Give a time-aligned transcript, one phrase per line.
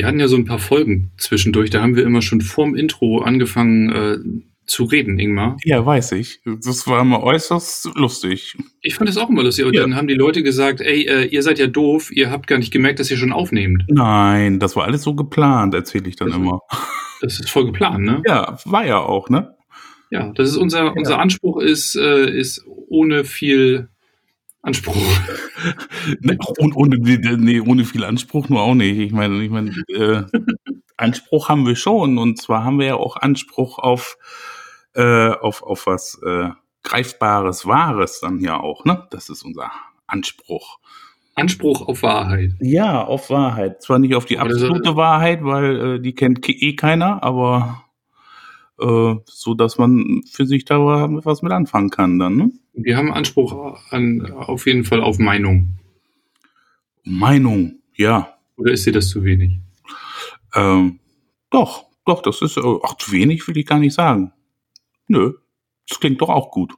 [0.00, 3.18] Wir hatten ja so ein paar Folgen zwischendurch, da haben wir immer schon vorm Intro
[3.18, 4.18] angefangen äh,
[4.64, 5.58] zu reden, Ingmar.
[5.62, 6.40] Ja, weiß ich.
[6.64, 8.56] Das war immer äußerst lustig.
[8.80, 9.66] Ich fand das auch immer lustig.
[9.66, 9.82] Und ja.
[9.82, 12.72] dann haben die Leute gesagt, ey, äh, ihr seid ja doof, ihr habt gar nicht
[12.72, 13.84] gemerkt, dass ihr schon aufnehmt.
[13.88, 16.60] Nein, das war alles so geplant, erzähle ich dann das immer.
[17.20, 18.22] das ist voll geplant, ne?
[18.26, 19.54] Ja, war ja auch, ne?
[20.10, 20.92] Ja, das ist unser, ja.
[20.92, 23.89] unser Anspruch ist, äh, ist ohne viel
[24.62, 24.96] Anspruch.
[26.20, 26.36] nee,
[26.74, 28.98] ohne, nee, ohne viel Anspruch nur auch nicht.
[28.98, 30.22] Ich meine, ich meine, äh,
[30.96, 34.18] Anspruch haben wir schon und zwar haben wir ja auch Anspruch auf
[34.94, 36.50] äh, auf auf was äh,
[36.82, 38.84] greifbares, wahres dann ja auch.
[38.84, 39.70] Ne, das ist unser
[40.06, 40.78] Anspruch.
[41.36, 42.52] Anspruch auf Wahrheit.
[42.60, 43.82] Ja, auf Wahrheit.
[43.82, 47.84] Zwar nicht auf die absolute Wahrheit, weil äh, die kennt eh keiner, aber
[48.78, 52.36] äh, so dass man für sich da was mit anfangen kann dann.
[52.36, 52.50] Ne?
[52.72, 55.78] Wir haben Anspruch an auf jeden Fall auf Meinung.
[57.04, 58.36] Meinung, ja.
[58.56, 59.58] Oder ist dir das zu wenig?
[60.54, 61.00] Ähm,
[61.50, 64.32] doch, doch, das ist auch zu wenig, will ich gar nicht sagen.
[65.08, 65.34] Nö,
[65.88, 66.72] das klingt doch auch gut.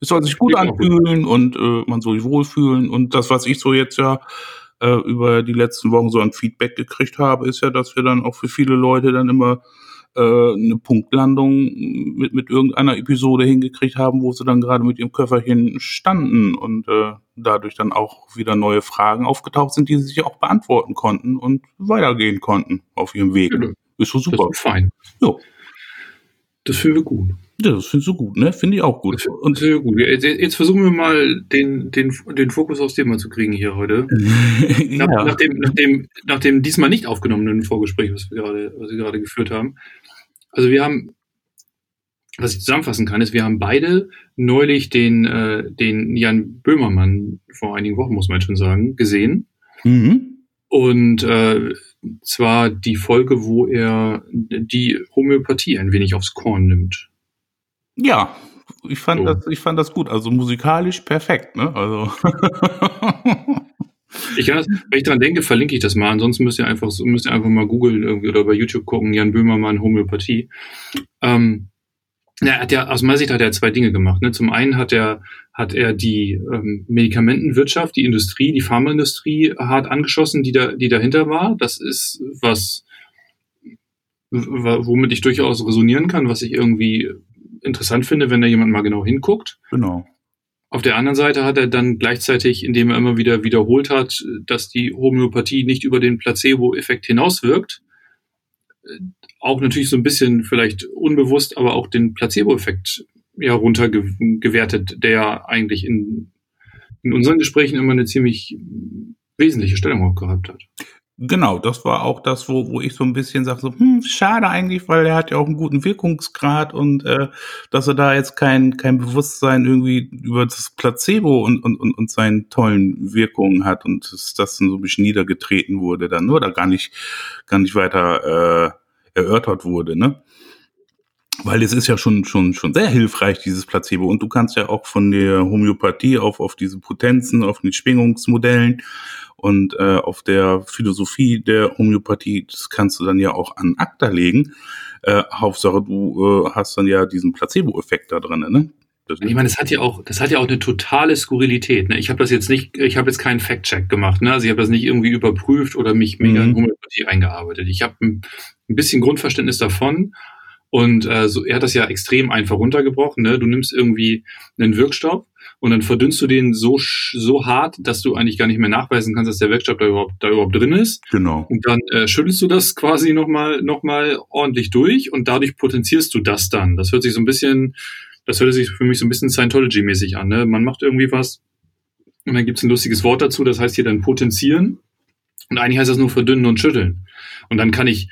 [0.00, 2.90] Es soll sich gut anfühlen und äh, man soll sich wohlfühlen.
[2.90, 4.20] Und das, was ich so jetzt ja
[4.80, 8.24] äh, über die letzten Wochen so an Feedback gekriegt habe, ist ja, dass wir dann
[8.24, 9.62] auch für viele Leute dann immer
[10.14, 11.70] äh, eine Punktlandung
[12.16, 16.86] mit, mit irgendeiner Episode hingekriegt haben, wo sie dann gerade mit ihrem Köfferchen standen und
[16.88, 21.36] äh, dadurch dann auch wieder neue Fragen aufgetaucht sind, die sie sich auch beantworten konnten
[21.36, 23.52] und weitergehen konnten auf ihrem Weg.
[23.52, 24.48] Ja, ist so super.
[24.48, 24.90] Das ist fein.
[25.20, 25.40] Jo.
[26.64, 27.30] Das finden wir gut.
[27.60, 28.52] Ja, das findest du gut, ne?
[28.52, 29.26] Finde ich auch gut.
[29.26, 30.00] Und das gut.
[30.00, 34.06] Jetzt, jetzt, versuchen wir mal den, den, den Fokus aufs Thema zu kriegen hier heute.
[34.88, 35.06] ja.
[35.06, 38.90] nach, nach, dem, nach, dem, nach dem diesmal nicht aufgenommenen Vorgespräch, was wir gerade, was
[38.90, 39.76] wir gerade geführt haben.
[40.50, 41.14] Also wir haben,
[42.38, 47.76] was ich zusammenfassen kann, ist, wir haben beide neulich den, äh, den Jan Böhmermann vor
[47.76, 49.46] einigen Wochen, muss man schon sagen, gesehen.
[49.84, 50.46] Mhm.
[50.68, 51.74] Und äh,
[52.22, 57.11] zwar die Folge, wo er die Homöopathie ein wenig aufs Korn nimmt.
[57.96, 58.36] Ja,
[58.88, 59.34] ich fand so.
[59.34, 60.08] das, ich fand das gut.
[60.08, 61.74] Also musikalisch perfekt, ne?
[61.74, 62.10] Also.
[64.36, 66.10] ich kann das, wenn ich daran denke, verlinke ich das mal.
[66.10, 69.80] Ansonsten müsst ihr einfach, müsst ihr einfach mal googeln oder bei YouTube gucken, Jan Böhmermann,
[69.80, 70.48] Homöopathie.
[71.20, 71.68] Ähm,
[72.40, 74.20] er hat ja, aus meiner Sicht hat er zwei Dinge gemacht.
[74.20, 74.32] Ne?
[74.32, 80.42] Zum einen hat er, hat er die ähm, Medikamentenwirtschaft, die Industrie, die Pharmaindustrie hart angeschossen,
[80.42, 81.56] die da, die dahinter war.
[81.56, 82.84] Das ist was,
[84.30, 87.10] womit ich durchaus resonieren kann, was ich irgendwie
[87.62, 89.58] interessant finde, wenn da jemand mal genau hinguckt.
[89.70, 90.06] Genau.
[90.70, 94.68] Auf der anderen Seite hat er dann gleichzeitig, indem er immer wieder wiederholt hat, dass
[94.68, 97.82] die Homöopathie nicht über den Placebo-Effekt hinauswirkt,
[99.40, 103.04] auch natürlich so ein bisschen vielleicht unbewusst, aber auch den Placebo-Effekt
[103.36, 106.32] ja runtergewertet, der eigentlich in,
[107.02, 108.56] in unseren Gesprächen immer eine ziemlich
[109.38, 110.62] wesentliche Stellung auch gehabt hat.
[111.24, 114.48] Genau, das war auch das, wo, wo ich so ein bisschen sage, so, hm, schade
[114.48, 117.28] eigentlich, weil er hat ja auch einen guten Wirkungsgrad und äh,
[117.70, 122.10] dass er da jetzt kein, kein Bewusstsein irgendwie über das Placebo und, und, und, und
[122.10, 126.66] seinen tollen Wirkungen hat und dass das so ein bisschen niedergetreten wurde dann, oder gar
[126.66, 126.92] nicht,
[127.46, 128.74] gar nicht weiter
[129.14, 130.20] äh, erörtert wurde, ne?
[131.44, 134.06] Weil es ist ja schon, schon, schon sehr hilfreich, dieses Placebo.
[134.06, 138.82] Und du kannst ja auch von der Homöopathie auf, auf diese Potenzen, auf den Schwingungsmodellen
[139.42, 144.06] und äh, auf der Philosophie der Homöopathie, das kannst du dann ja auch an Akta
[144.06, 144.54] legen.
[145.02, 148.70] Äh, Hauptsache, du äh, hast dann ja diesen Placebo-Effekt da drin, ne?
[149.08, 151.88] ich meine, das hat ja auch, das hat ja auch eine totale Skurrilität.
[151.88, 151.98] Ne?
[151.98, 154.22] Ich habe das jetzt nicht, ich habe jetzt keinen Fact-Check gemacht.
[154.22, 154.32] Ne?
[154.32, 156.50] Also ich habe das nicht irgendwie überprüft oder mich mega mhm.
[156.50, 157.66] in Homöopathie eingearbeitet.
[157.68, 158.22] Ich habe ein,
[158.70, 160.14] ein bisschen Grundverständnis davon.
[160.70, 163.24] Und äh, so, er hat das ja extrem einfach runtergebrochen.
[163.24, 163.40] Ne?
[163.40, 164.24] Du nimmst irgendwie
[164.56, 165.26] einen Wirkstoff
[165.62, 166.76] und dann verdünnst du den so,
[167.12, 170.14] so hart, dass du eigentlich gar nicht mehr nachweisen kannst, dass der Werkstoff da überhaupt,
[170.18, 171.08] da überhaupt drin ist.
[171.12, 171.46] Genau.
[171.48, 176.12] Und dann äh, schüttelst du das quasi nochmal noch mal ordentlich durch und dadurch potenzierst
[176.14, 176.76] du das dann.
[176.76, 177.76] Das hört sich so ein bisschen,
[178.26, 180.26] das hört sich für mich so ein bisschen Scientology-mäßig an.
[180.26, 180.46] Ne?
[180.46, 181.40] Man macht irgendwie was
[182.26, 184.80] und dann gibt's ein lustiges Wort dazu, das heißt hier dann potenzieren.
[185.48, 187.06] Und eigentlich heißt das nur verdünnen und schütteln.
[187.50, 188.08] Und dann kann ich,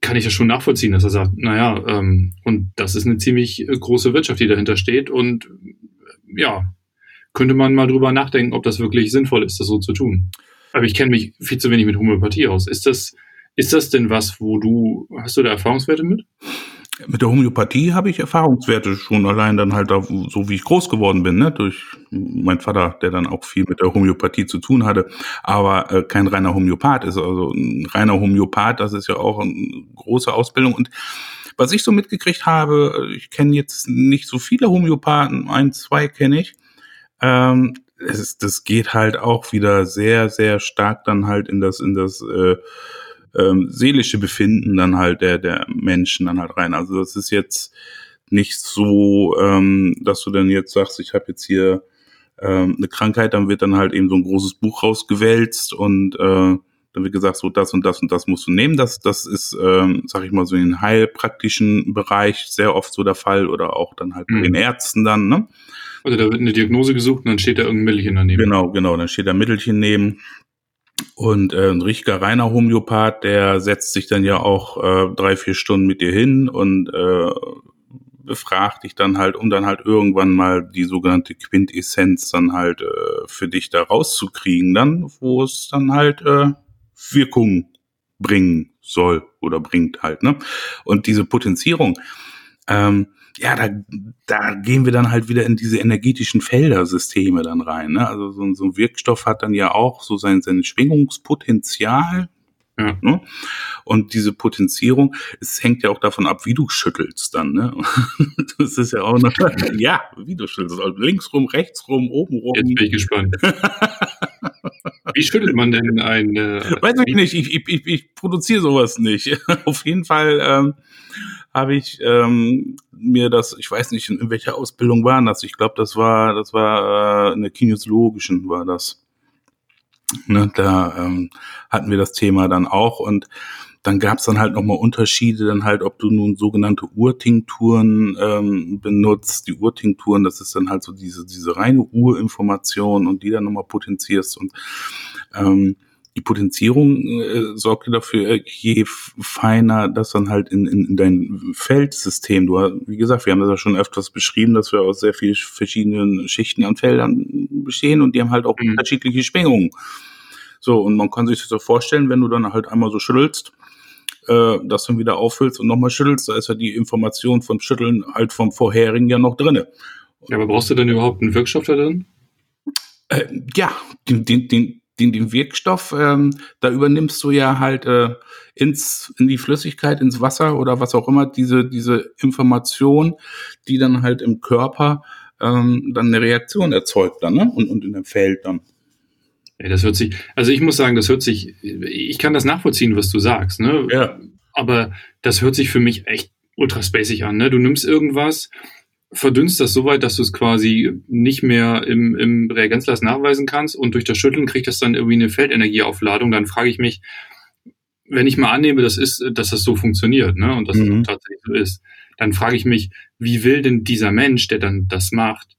[0.00, 3.60] kann ich das schon nachvollziehen, dass er sagt, naja, ähm, und das ist eine ziemlich
[3.60, 5.48] äh, große Wirtschaft, die dahinter steht und
[6.36, 6.72] ja,
[7.32, 10.30] könnte man mal drüber nachdenken, ob das wirklich sinnvoll ist, das so zu tun.
[10.72, 12.66] Aber ich kenne mich viel zu wenig mit Homöopathie aus.
[12.66, 13.14] Ist das,
[13.56, 16.26] ist das denn was, wo du, hast du da Erfahrungswerte mit?
[17.06, 20.88] Mit der Homöopathie habe ich Erfahrungswerte schon allein dann halt, da, so wie ich groß
[20.88, 21.50] geworden bin, ne?
[21.50, 25.06] durch mein Vater, der dann auch viel mit der Homöopathie zu tun hatte,
[25.42, 27.18] aber äh, kein reiner Homöopath ist.
[27.18, 30.72] Also ein reiner Homöopath, das ist ja auch eine große Ausbildung.
[30.72, 30.88] Und
[31.56, 36.40] was ich so mitgekriegt habe, ich kenne jetzt nicht so viele Homöopathen, ein, zwei kenne
[36.40, 36.54] ich.
[37.20, 41.94] Ähm, es das geht halt auch wieder sehr, sehr stark dann halt in das, in
[41.94, 42.56] das äh,
[43.38, 46.74] ähm, seelische Befinden dann halt der, der Menschen dann halt rein.
[46.74, 47.72] Also das ist jetzt
[48.30, 51.82] nicht so, ähm, dass du dann jetzt sagst, ich habe jetzt hier
[52.40, 56.56] ähm, eine Krankheit, dann wird dann halt eben so ein großes Buch rausgewälzt und äh,
[56.96, 58.78] dann wird gesagt, so das und das und das musst du nehmen.
[58.78, 63.04] Das, das ist, ähm, sag ich mal, so in den heilpraktischen Bereich sehr oft so
[63.04, 64.36] der Fall oder auch dann halt mhm.
[64.36, 65.46] bei den Ärzten dann, ne?
[66.04, 68.42] Also da wird eine Diagnose gesucht und dann steht da irgendein Mittelchen daneben.
[68.42, 70.20] Genau, genau, dann steht da Mittelchen neben.
[71.14, 75.54] Und äh, ein richtiger reiner Homöopath, der setzt sich dann ja auch äh, drei, vier
[75.54, 77.30] Stunden mit dir hin und äh,
[78.24, 83.26] befragt dich dann halt, um dann halt irgendwann mal die sogenannte Quintessenz dann halt äh,
[83.26, 86.52] für dich da rauszukriegen, dann, wo es dann halt äh,
[87.10, 87.72] Wirkung
[88.18, 90.38] bringen soll oder bringt halt, ne?
[90.84, 91.98] Und diese Potenzierung,
[92.68, 93.08] ähm,
[93.38, 93.68] ja, da,
[94.26, 97.92] da gehen wir dann halt wieder in diese energetischen Feldersysteme dann rein.
[97.92, 98.08] Ne?
[98.08, 102.30] Also so, so ein Wirkstoff hat dann ja auch so sein, sein Schwingungspotenzial.
[102.78, 102.98] Ja.
[103.00, 103.22] Ne?
[103.84, 107.52] Und diese Potenzierung, es hängt ja auch davon ab, wie du schüttelst dann.
[107.52, 107.74] Ne?
[108.58, 109.32] Das ist ja auch noch,
[109.78, 110.80] ja, wie du schüttelst.
[110.80, 112.54] Also links rum, rechts rum, oben rum.
[112.56, 113.36] Jetzt bin ich gespannt.
[115.14, 116.36] wie schüttelt man denn ein?
[116.36, 119.38] Äh, Weiß ich nicht, ich, ich, ich, produziere sowas nicht.
[119.64, 120.74] Auf jeden Fall ähm,
[121.52, 125.42] habe ich ähm, mir das, ich weiß nicht, in welcher Ausbildung war das.
[125.42, 129.02] Ich glaube, das war, das war äh, in der kinesiologischen war das.
[130.26, 131.30] Ne, da ähm,
[131.68, 133.28] hatten wir das Thema dann auch und
[133.86, 138.80] dann gab es dann halt nochmal Unterschiede, dann halt, ob du nun sogenannte Urtinkturen ähm,
[138.80, 139.46] benutzt.
[139.46, 143.64] Die Urtinkturen, das ist dann halt so diese, diese reine Urinformation und die dann nochmal
[143.64, 144.52] potenzierst und
[145.34, 145.76] ähm,
[146.16, 151.52] die Potenzierung äh, sorgt dafür, äh, je feiner das dann halt in, in, in dein
[151.52, 152.54] Feldsystem, du,
[152.86, 156.26] wie gesagt, wir haben das ja schon öfters beschrieben, dass wir aus sehr vielen verschiedenen
[156.28, 158.70] Schichten an Feldern bestehen und die haben halt auch mhm.
[158.70, 159.70] unterschiedliche Schwingungen.
[160.58, 163.52] So, und man kann sich das so vorstellen, wenn du dann halt einmal so schüttelst,
[164.28, 168.04] äh, das dann wieder auffüllst und nochmal schüttelst, da ist ja die Information vom Schütteln
[168.14, 169.68] halt vom vorherigen ja noch drinne.
[170.28, 172.06] Ja, aber brauchst du denn überhaupt einen Wirkstoff da drin?
[173.08, 173.70] Äh, ja,
[174.08, 178.14] den, den, den, den, den Wirkstoff, ähm, da übernimmst du ja halt äh,
[178.54, 183.14] ins, in die Flüssigkeit, ins Wasser oder was auch immer, diese, diese Information,
[183.68, 185.02] die dann halt im Körper
[185.40, 187.50] ähm, dann eine Reaktion erzeugt dann, ne?
[187.54, 188.60] Und, und in dem Feld dann.
[189.58, 193.10] Das hört sich, also ich muss sagen, das hört sich, ich kann das nachvollziehen, was
[193.10, 193.86] du sagst, ne?
[193.90, 194.20] Ja.
[194.52, 194.92] Aber
[195.22, 197.48] das hört sich für mich echt ultra spacig an, ne?
[197.48, 198.50] Du nimmst irgendwas,
[199.12, 203.76] verdünnst das so weit, dass du es quasi nicht mehr im, im Reagenzglas nachweisen kannst
[203.76, 206.30] und durch das Schütteln kriegt das dann irgendwie eine Feldenergieaufladung.
[206.30, 207.00] Dann frage ich mich,
[208.08, 211.02] wenn ich mal annehme, das ist, dass das so funktioniert, ne, und dass mhm.
[211.02, 211.82] das tatsächlich so ist,
[212.18, 215.56] dann frage ich mich, wie will denn dieser Mensch, der dann das macht,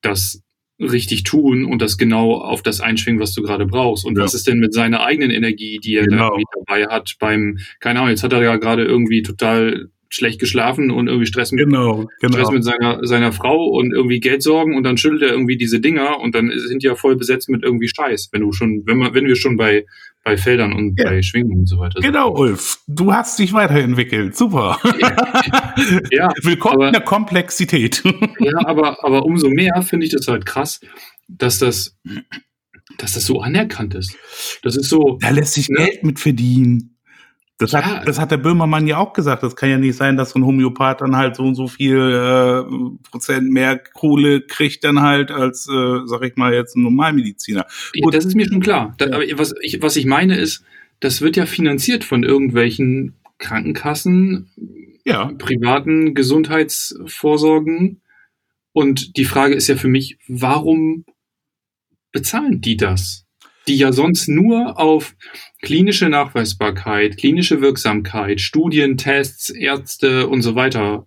[0.00, 0.42] das
[0.80, 4.04] richtig tun und das genau auf das einschwingen, was du gerade brauchst.
[4.04, 4.24] Und ja.
[4.24, 6.36] was ist denn mit seiner eigenen Energie, die er genau.
[6.36, 10.90] da dabei hat beim, keine Ahnung, jetzt hat er ja gerade irgendwie total schlecht geschlafen
[10.90, 12.34] und irgendwie Stress mit, genau, genau.
[12.34, 15.80] Stress mit seiner, seiner Frau und irgendwie Geld sorgen und dann schüttelt er irgendwie diese
[15.80, 18.98] Dinger und dann sind die ja voll besetzt mit irgendwie Scheiß, wenn du schon, wenn
[18.98, 19.86] man, wenn wir schon bei,
[20.24, 21.04] bei Feldern und ja.
[21.10, 22.00] bei Schwingungen und so weiter.
[22.00, 22.78] Genau, Ulf.
[22.86, 24.34] Du hast dich weiterentwickelt.
[24.34, 24.78] Super.
[24.98, 25.74] Ja.
[26.10, 28.02] ja Willkommen aber, in der Komplexität.
[28.40, 30.80] ja, aber, aber umso mehr finde ich das halt krass,
[31.28, 31.98] dass das,
[32.96, 34.16] dass das so anerkannt ist.
[34.62, 35.18] Das ist so.
[35.20, 35.84] Da lässt sich ne?
[35.84, 36.93] Geld mit verdienen.
[37.58, 37.82] Das, ja.
[37.82, 39.44] hat, das hat der Böhmermann ja auch gesagt.
[39.44, 41.96] Das kann ja nicht sein, dass so ein Homöopath dann halt so und so viel
[41.96, 47.64] äh, Prozent mehr Kohle kriegt dann halt als, äh, sag ich mal, jetzt ein Normalmediziner.
[47.94, 48.94] Ja, das ist mir schon klar.
[48.98, 50.64] Da, aber was ich, was ich meine ist,
[50.98, 54.50] das wird ja finanziert von irgendwelchen Krankenkassen,
[55.04, 55.30] ja.
[55.38, 58.00] privaten Gesundheitsvorsorgen.
[58.72, 61.04] Und die Frage ist ja für mich, warum
[62.10, 63.23] bezahlen die das?
[63.66, 65.14] Die ja sonst nur auf
[65.62, 71.06] klinische Nachweisbarkeit, klinische Wirksamkeit, Studien, Tests, Ärzte und so weiter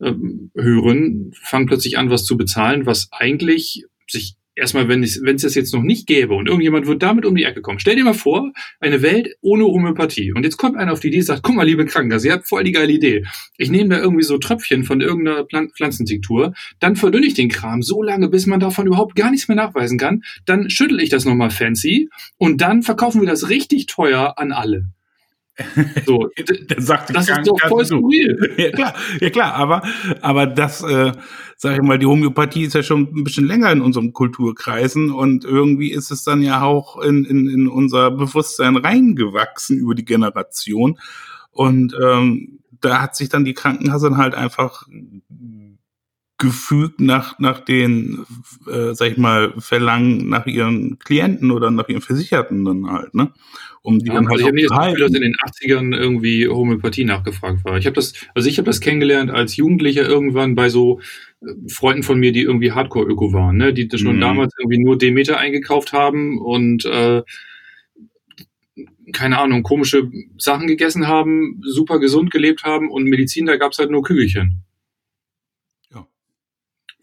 [0.00, 0.12] äh,
[0.54, 5.54] hören, fangen plötzlich an, was zu bezahlen, was eigentlich sich erstmal, wenn es, wenn das
[5.54, 7.78] jetzt noch nicht gäbe und irgendjemand wird damit um die Ecke kommen.
[7.78, 10.32] Stell dir mal vor, eine Welt ohne Homöopathie.
[10.32, 12.48] Und jetzt kommt einer auf die Idee und sagt, guck mal, liebe Krankenkasse, ihr habt
[12.48, 13.24] voll die geile Idee.
[13.58, 17.82] Ich nehme da irgendwie so Tröpfchen von irgendeiner Pflan Pflanzentiktur, dann verdünne ich den Kram
[17.82, 20.22] so lange, bis man davon überhaupt gar nichts mehr nachweisen kann.
[20.46, 22.08] Dann schüttel ich das nochmal fancy
[22.38, 24.86] und dann verkaufen wir das richtig teuer an alle.
[26.04, 26.28] So,
[26.70, 28.54] Der sagt, das ist doch voll skurril.
[28.58, 29.82] Ja klar, ja klar, aber
[30.20, 31.12] aber das, äh,
[31.56, 35.44] sag ich mal, die Homöopathie ist ja schon ein bisschen länger in unserem Kulturkreisen und
[35.44, 40.98] irgendwie ist es dann ja auch in, in, in unser Bewusstsein reingewachsen über die Generation
[41.50, 44.86] und ähm, da hat sich dann die Krankenkasse dann halt einfach
[46.38, 48.26] gefügt nach nach den,
[48.66, 53.32] äh, sag ich mal, Verlangen nach ihren Klienten oder nach ihren Versicherten dann halt, ne?
[53.86, 55.96] Um die Ja, dann also halt ich habe nicht das Gefühl, dass in den 80ern
[55.96, 57.78] irgendwie Homöopathie nachgefragt war.
[57.78, 60.98] Ich habe das, also ich habe das kennengelernt als Jugendlicher irgendwann bei so
[61.40, 63.72] äh, Freunden von mir, die irgendwie Hardcore-Öko waren, ne?
[63.72, 64.20] die schon Mhm.
[64.20, 67.22] damals irgendwie nur Demeter eingekauft haben und äh,
[69.12, 73.92] keine Ahnung, komische Sachen gegessen haben, super gesund gelebt haben und Medizin, da gab's halt
[73.92, 74.65] nur Kügelchen.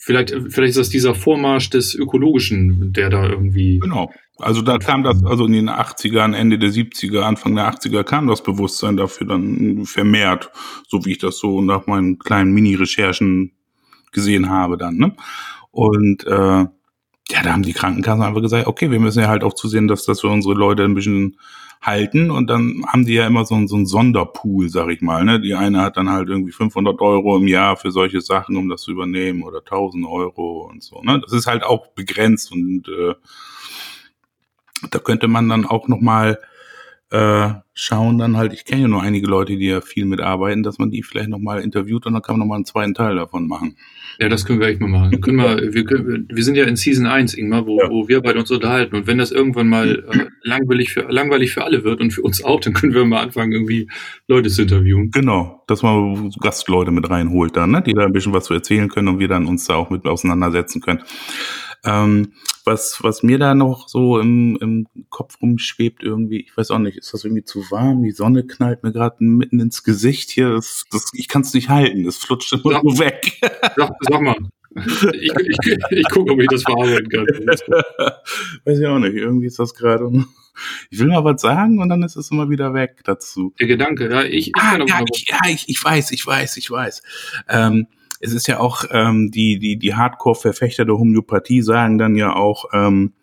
[0.06, 3.80] Vielleicht, vielleicht ist das dieser Vormarsch des Ökologischen, der da irgendwie.
[3.80, 4.12] Genau.
[4.38, 8.28] Also da kam das, also in den 80ern, Ende der 70er, Anfang der 80er kam
[8.28, 10.52] das Bewusstsein dafür dann vermehrt,
[10.90, 13.54] so wie ich das so nach meinen kleinen Mini-Recherchen
[14.12, 14.98] gesehen habe dann.
[14.98, 15.16] Ne?
[15.72, 16.66] Und äh,
[17.30, 20.06] ja, da haben die Krankenkassen einfach gesagt, okay, wir müssen ja halt auch zusehen, dass,
[20.06, 21.38] dass wir unsere Leute ein bisschen
[21.82, 25.26] halten und dann haben die ja immer so, so einen Sonderpool, sag ich mal.
[25.26, 25.42] Ne?
[25.42, 28.84] Die eine hat dann halt irgendwie 500 Euro im Jahr für solche Sachen, um das
[28.84, 31.02] zu übernehmen oder 1000 Euro und so.
[31.02, 31.20] Ne?
[31.20, 33.16] Das ist halt auch begrenzt und äh,
[34.90, 36.40] da könnte man dann auch noch mal
[37.14, 40.80] äh, schauen, dann halt, ich kenne ja nur einige Leute, die ja viel mitarbeiten, dass
[40.80, 43.16] man die vielleicht noch mal interviewt und dann kann man noch mal einen zweiten Teil
[43.16, 43.78] davon machen.
[44.18, 45.22] Ja, das können wir echt mal machen.
[45.22, 47.90] Können wir, wir, können, wir sind ja in Season 1, Ingmar, wo, Ja.
[47.90, 48.96] wo wir beide uns unterhalten.
[48.96, 52.44] Und wenn das irgendwann mal äh, langweilig, für, langweilig für alle wird und für uns
[52.44, 53.88] auch, dann können wir mal anfangen, irgendwie
[54.28, 55.12] Leute zu interviewen.
[55.12, 57.84] Genau, dass man Gastleute mit reinholt dann, ne?
[57.84, 60.06] die da ein bisschen was zu erzählen können und wir dann uns da auch mit
[60.06, 61.04] auseinandersetzen können.
[61.86, 62.34] Ähm,
[62.66, 66.98] was, was mir da noch so im, im Kopf rumschwebt irgendwie, ich weiß auch nicht,
[66.98, 68.04] ist das irgendwie zu warm?
[68.04, 70.50] Die Sonne knallt mir gerade mitten ins Gesicht hier.
[70.52, 72.82] Das, das, ich kann es nicht halten, das flutscht immer Ja.
[72.84, 73.40] so weg.
[73.76, 74.36] Sag, sag mal.
[75.14, 75.58] Ich, ich,
[75.92, 77.26] ich gucke, ob ich das verarbeiten kann.
[78.66, 80.10] weiß ich auch nicht, irgendwie ist das gerade.
[80.90, 83.54] Ich will mal was sagen und dann ist es immer wieder weg dazu.
[83.60, 86.72] Der Gedanke, ja, ich, ich Ah, ja, ich, ja ich, ich weiß, ich weiß, ich
[86.72, 87.02] weiß.
[87.50, 87.88] Ähm,
[88.24, 92.66] es ist ja auch, ähm, die, die, die Hardcore-Verfechter der Homöopathie sagen dann ja auch,
[92.74, 93.14] ähm,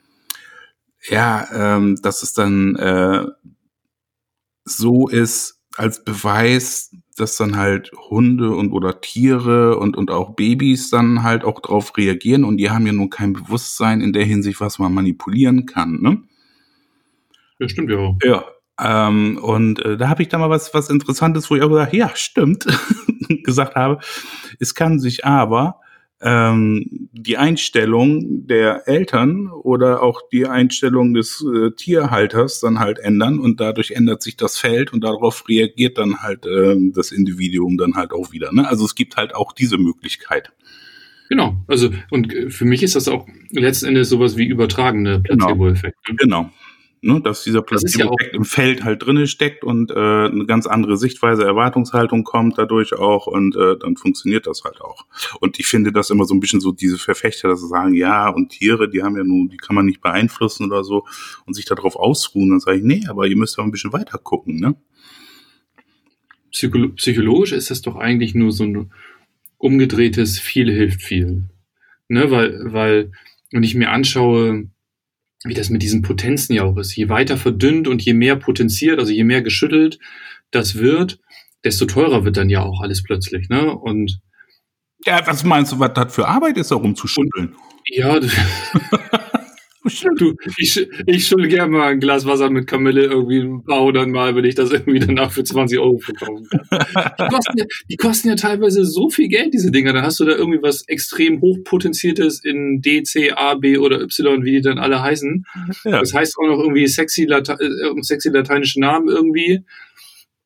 [1.08, 3.24] ja, ähm, dass es dann äh,
[4.64, 10.90] so ist als Beweis, dass dann halt Hunde und oder Tiere und, und auch Babys
[10.90, 14.60] dann halt auch drauf reagieren und die haben ja nun kein Bewusstsein in der Hinsicht,
[14.60, 16.22] was man manipulieren kann, ne?
[17.58, 18.18] Ja, stimmt ja auch.
[18.22, 18.44] Ja.
[18.82, 21.92] Ähm, und äh, da habe ich da mal was, was Interessantes, wo ich auch gesagt,
[21.92, 22.66] ja, stimmt,
[23.44, 23.98] gesagt habe.
[24.58, 25.80] Es kann sich aber
[26.22, 33.38] ähm, die Einstellung der Eltern oder auch die Einstellung des äh, Tierhalters dann halt ändern
[33.38, 37.94] und dadurch ändert sich das Feld und darauf reagiert dann halt ähm, das Individuum dann
[37.94, 38.52] halt auch wieder.
[38.52, 38.68] Ne?
[38.68, 40.52] Also es gibt halt auch diese Möglichkeit.
[41.30, 41.56] Genau.
[41.68, 45.46] Also, und äh, für mich ist das auch letzten Endes sowas wie übertragene Genau.
[45.46, 46.14] Placebo-Effekte.
[46.16, 46.50] Genau.
[47.02, 50.66] Ne, dass dieser ist ja Placebo-Effekt im Feld halt drinne steckt und äh, eine ganz
[50.66, 55.06] andere Sichtweise, Erwartungshaltung kommt dadurch auch und äh, dann funktioniert das halt auch.
[55.40, 58.28] Und ich finde das immer so ein bisschen so diese Verfechter, dass sie sagen, ja,
[58.28, 61.06] und Tiere, die haben ja nun, die kann man nicht beeinflussen oder so
[61.46, 62.50] und sich darauf ausruhen.
[62.50, 64.76] Dann sage ich, nee, aber ihr müsst ja ein bisschen weiter gucken, ne?
[66.50, 68.92] Psycholo psychologisch ist das doch eigentlich nur so ein
[69.56, 71.48] umgedrehtes viel hilft viel.
[72.08, 73.12] Ne, weil, weil,
[73.52, 74.68] wenn ich mir anschaue,
[75.44, 78.98] wie das mit diesen Potenzen ja auch ist, je weiter verdünnt und je mehr potenziert,
[78.98, 79.98] also je mehr geschüttelt
[80.50, 81.18] das wird,
[81.64, 83.74] desto teurer wird dann ja auch alles plötzlich, ne?
[83.74, 84.20] Und
[85.06, 87.54] Ja, was meinst du, was das für Arbeit ist, da rumzuschütteln?
[87.86, 88.18] ja,
[90.18, 94.08] du, ich, ich schüttel gerne mal ein Glas Wasser mit Kamille irgendwie ein paar hundert
[94.08, 97.14] Mal, wenn ich das irgendwie danach für 20 Euro verkaufen kann.
[97.18, 99.92] Die kosten, ja, die kosten ja teilweise so viel Geld, diese Dinger.
[99.92, 104.44] Dann hast du da irgendwie was extrem hochpotenziertes in D, C, A, B oder Y,
[104.44, 105.44] wie die dann alle heißen.
[105.84, 106.00] Ja.
[106.00, 109.64] Das heißt auch noch irgendwie sexy, Late äh, sexy lateinische Namen irgendwie.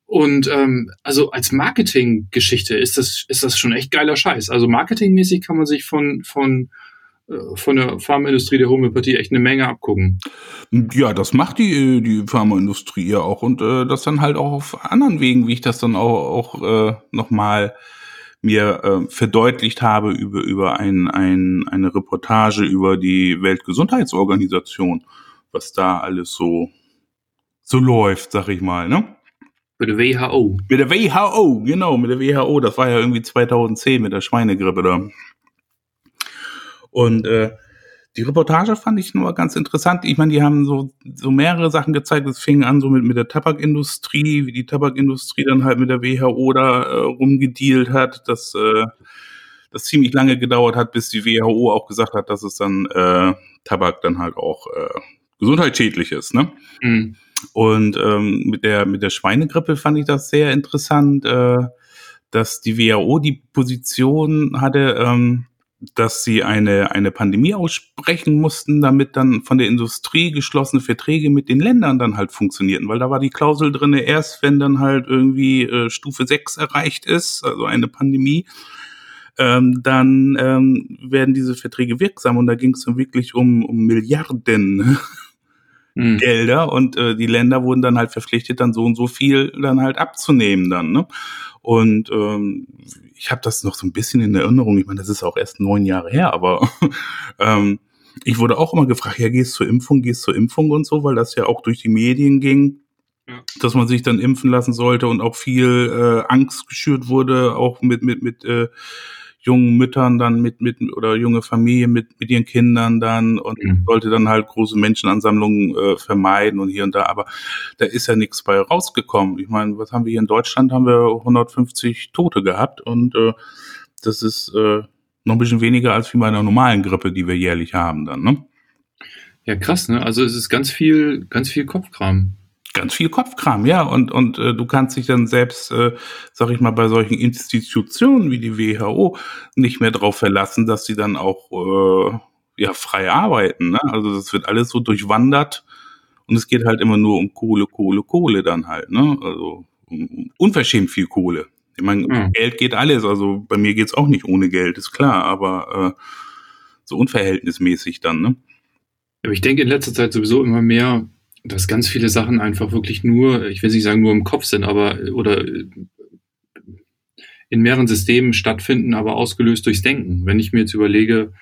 [0.06, 4.50] Und ähm, also als Marketinggeschichte ist das, ist das schon echt geiler Scheiß.
[4.50, 6.68] Also marketingmäßig kann man sich von, von,
[7.54, 10.18] von der Pharmaindustrie der Homöopathie echt eine Menge abgucken.
[10.70, 14.84] Ja, das macht die, die Pharmaindustrie ja auch und äh, das dann halt auch auf
[14.84, 17.74] anderen Wegen, wie ich das dann auch, auch äh, nochmal
[18.42, 25.04] mir äh, verdeutlicht habe über, über ein, ein, eine Reportage über die Weltgesundheitsorganisation,
[25.50, 26.68] was da alles so,
[27.62, 29.16] so läuft, sag ich mal, ne?
[29.78, 30.58] Bei der WHO.
[30.68, 32.60] Mit der WHO, genau, mit der WHO.
[32.60, 35.00] Das war ja irgendwie 2010 mit der Schweinegrippe da.
[36.94, 37.50] Und äh,
[38.16, 40.04] die Reportage fand ich nur ganz interessant.
[40.04, 42.28] Ich meine, die haben so, so mehrere Sachen gezeigt.
[42.28, 46.02] Es fing an so mit, mit der Tabakindustrie, wie die Tabakindustrie dann halt mit der
[46.02, 48.84] WHO da äh, rumgedealt hat, dass äh,
[49.72, 53.34] das ziemlich lange gedauert hat, bis die WHO auch gesagt hat, dass es dann äh,
[53.64, 55.00] Tabak dann halt auch äh,
[55.40, 56.32] gesundheitsschädlich ist.
[56.32, 56.52] Ne?
[56.80, 57.16] Mhm.
[57.54, 61.58] Und ähm, mit der mit der Schweinegrippe fand ich das sehr interessant, äh,
[62.30, 64.96] dass die WHO die Position hatte.
[65.04, 65.46] Ähm,
[65.94, 71.48] dass sie eine, eine Pandemie aussprechen mussten, damit dann von der Industrie geschlossene Verträge mit
[71.48, 75.06] den Ländern dann halt funktionierten, weil da war die Klausel drinne, erst wenn dann halt
[75.06, 78.46] irgendwie äh, Stufe 6 erreicht ist, also eine Pandemie,
[79.38, 82.36] ähm, dann ähm, werden diese Verträge wirksam.
[82.36, 84.98] Und da ging es dann wirklich um, um Milliarden
[85.94, 86.18] mhm.
[86.18, 89.80] Gelder und äh, die Länder wurden dann halt verpflichtet, dann so und so viel dann
[89.80, 90.92] halt abzunehmen dann.
[90.92, 91.06] Ne?
[91.62, 92.66] Und ähm,
[93.14, 94.76] ich habe das noch so ein bisschen in Erinnerung.
[94.78, 96.68] Ich meine, das ist auch erst neun Jahre her, aber
[97.38, 97.78] ähm,
[98.24, 101.14] ich wurde auch immer gefragt, ja, gehst zur Impfung, gehst zur Impfung und so, weil
[101.14, 102.80] das ja auch durch die Medien ging,
[103.28, 103.42] ja.
[103.60, 107.82] dass man sich dann impfen lassen sollte und auch viel äh, Angst geschürt wurde, auch
[107.82, 108.68] mit, mit, mit äh,
[109.44, 113.84] jungen Müttern dann mit, mit oder junge Familien mit, mit ihren Kindern dann und mhm.
[113.86, 117.06] sollte dann halt große Menschenansammlungen äh, vermeiden und hier und da.
[117.06, 117.26] Aber
[117.78, 119.38] da ist ja nichts bei rausgekommen.
[119.38, 120.72] Ich meine, was haben wir hier in Deutschland?
[120.72, 123.32] Haben wir 150 Tote gehabt und äh,
[124.02, 124.82] das ist äh,
[125.24, 128.22] noch ein bisschen weniger als wie bei einer normalen Grippe, die wir jährlich haben dann,
[128.22, 128.44] ne?
[129.44, 130.02] Ja, krass, ne?
[130.02, 132.36] Also es ist ganz viel, ganz viel Kopfkram
[132.74, 133.82] ganz viel Kopfkram, ja.
[133.82, 135.92] Und, und äh, du kannst dich dann selbst, äh,
[136.32, 139.16] sag ich mal, bei solchen Institutionen wie die WHO
[139.56, 141.50] nicht mehr darauf verlassen, dass sie dann auch
[142.12, 142.18] äh,
[142.56, 143.70] ja frei arbeiten.
[143.70, 143.80] Ne?
[143.84, 145.64] Also das wird alles so durchwandert
[146.26, 148.90] und es geht halt immer nur um Kohle, Kohle, Kohle dann halt.
[148.90, 149.16] Ne?
[149.22, 151.46] Also um, unverschämt viel Kohle.
[151.76, 152.32] Ich meine, mhm.
[152.32, 153.04] Geld geht alles.
[153.04, 156.02] Also bei mir geht's auch nicht ohne Geld, ist klar, aber äh,
[156.84, 158.20] so unverhältnismäßig dann.
[158.20, 158.36] Ne?
[159.22, 161.08] Aber ich denke in letzter Zeit sowieso immer mehr,
[161.44, 164.64] dass ganz viele Sachen einfach wirklich nur, ich will nicht sagen nur im Kopf sind,
[164.64, 165.44] aber oder
[167.50, 170.24] in mehreren Systemen stattfinden, aber ausgelöst durchs Denken.
[170.24, 171.32] Wenn ich mir jetzt überlege,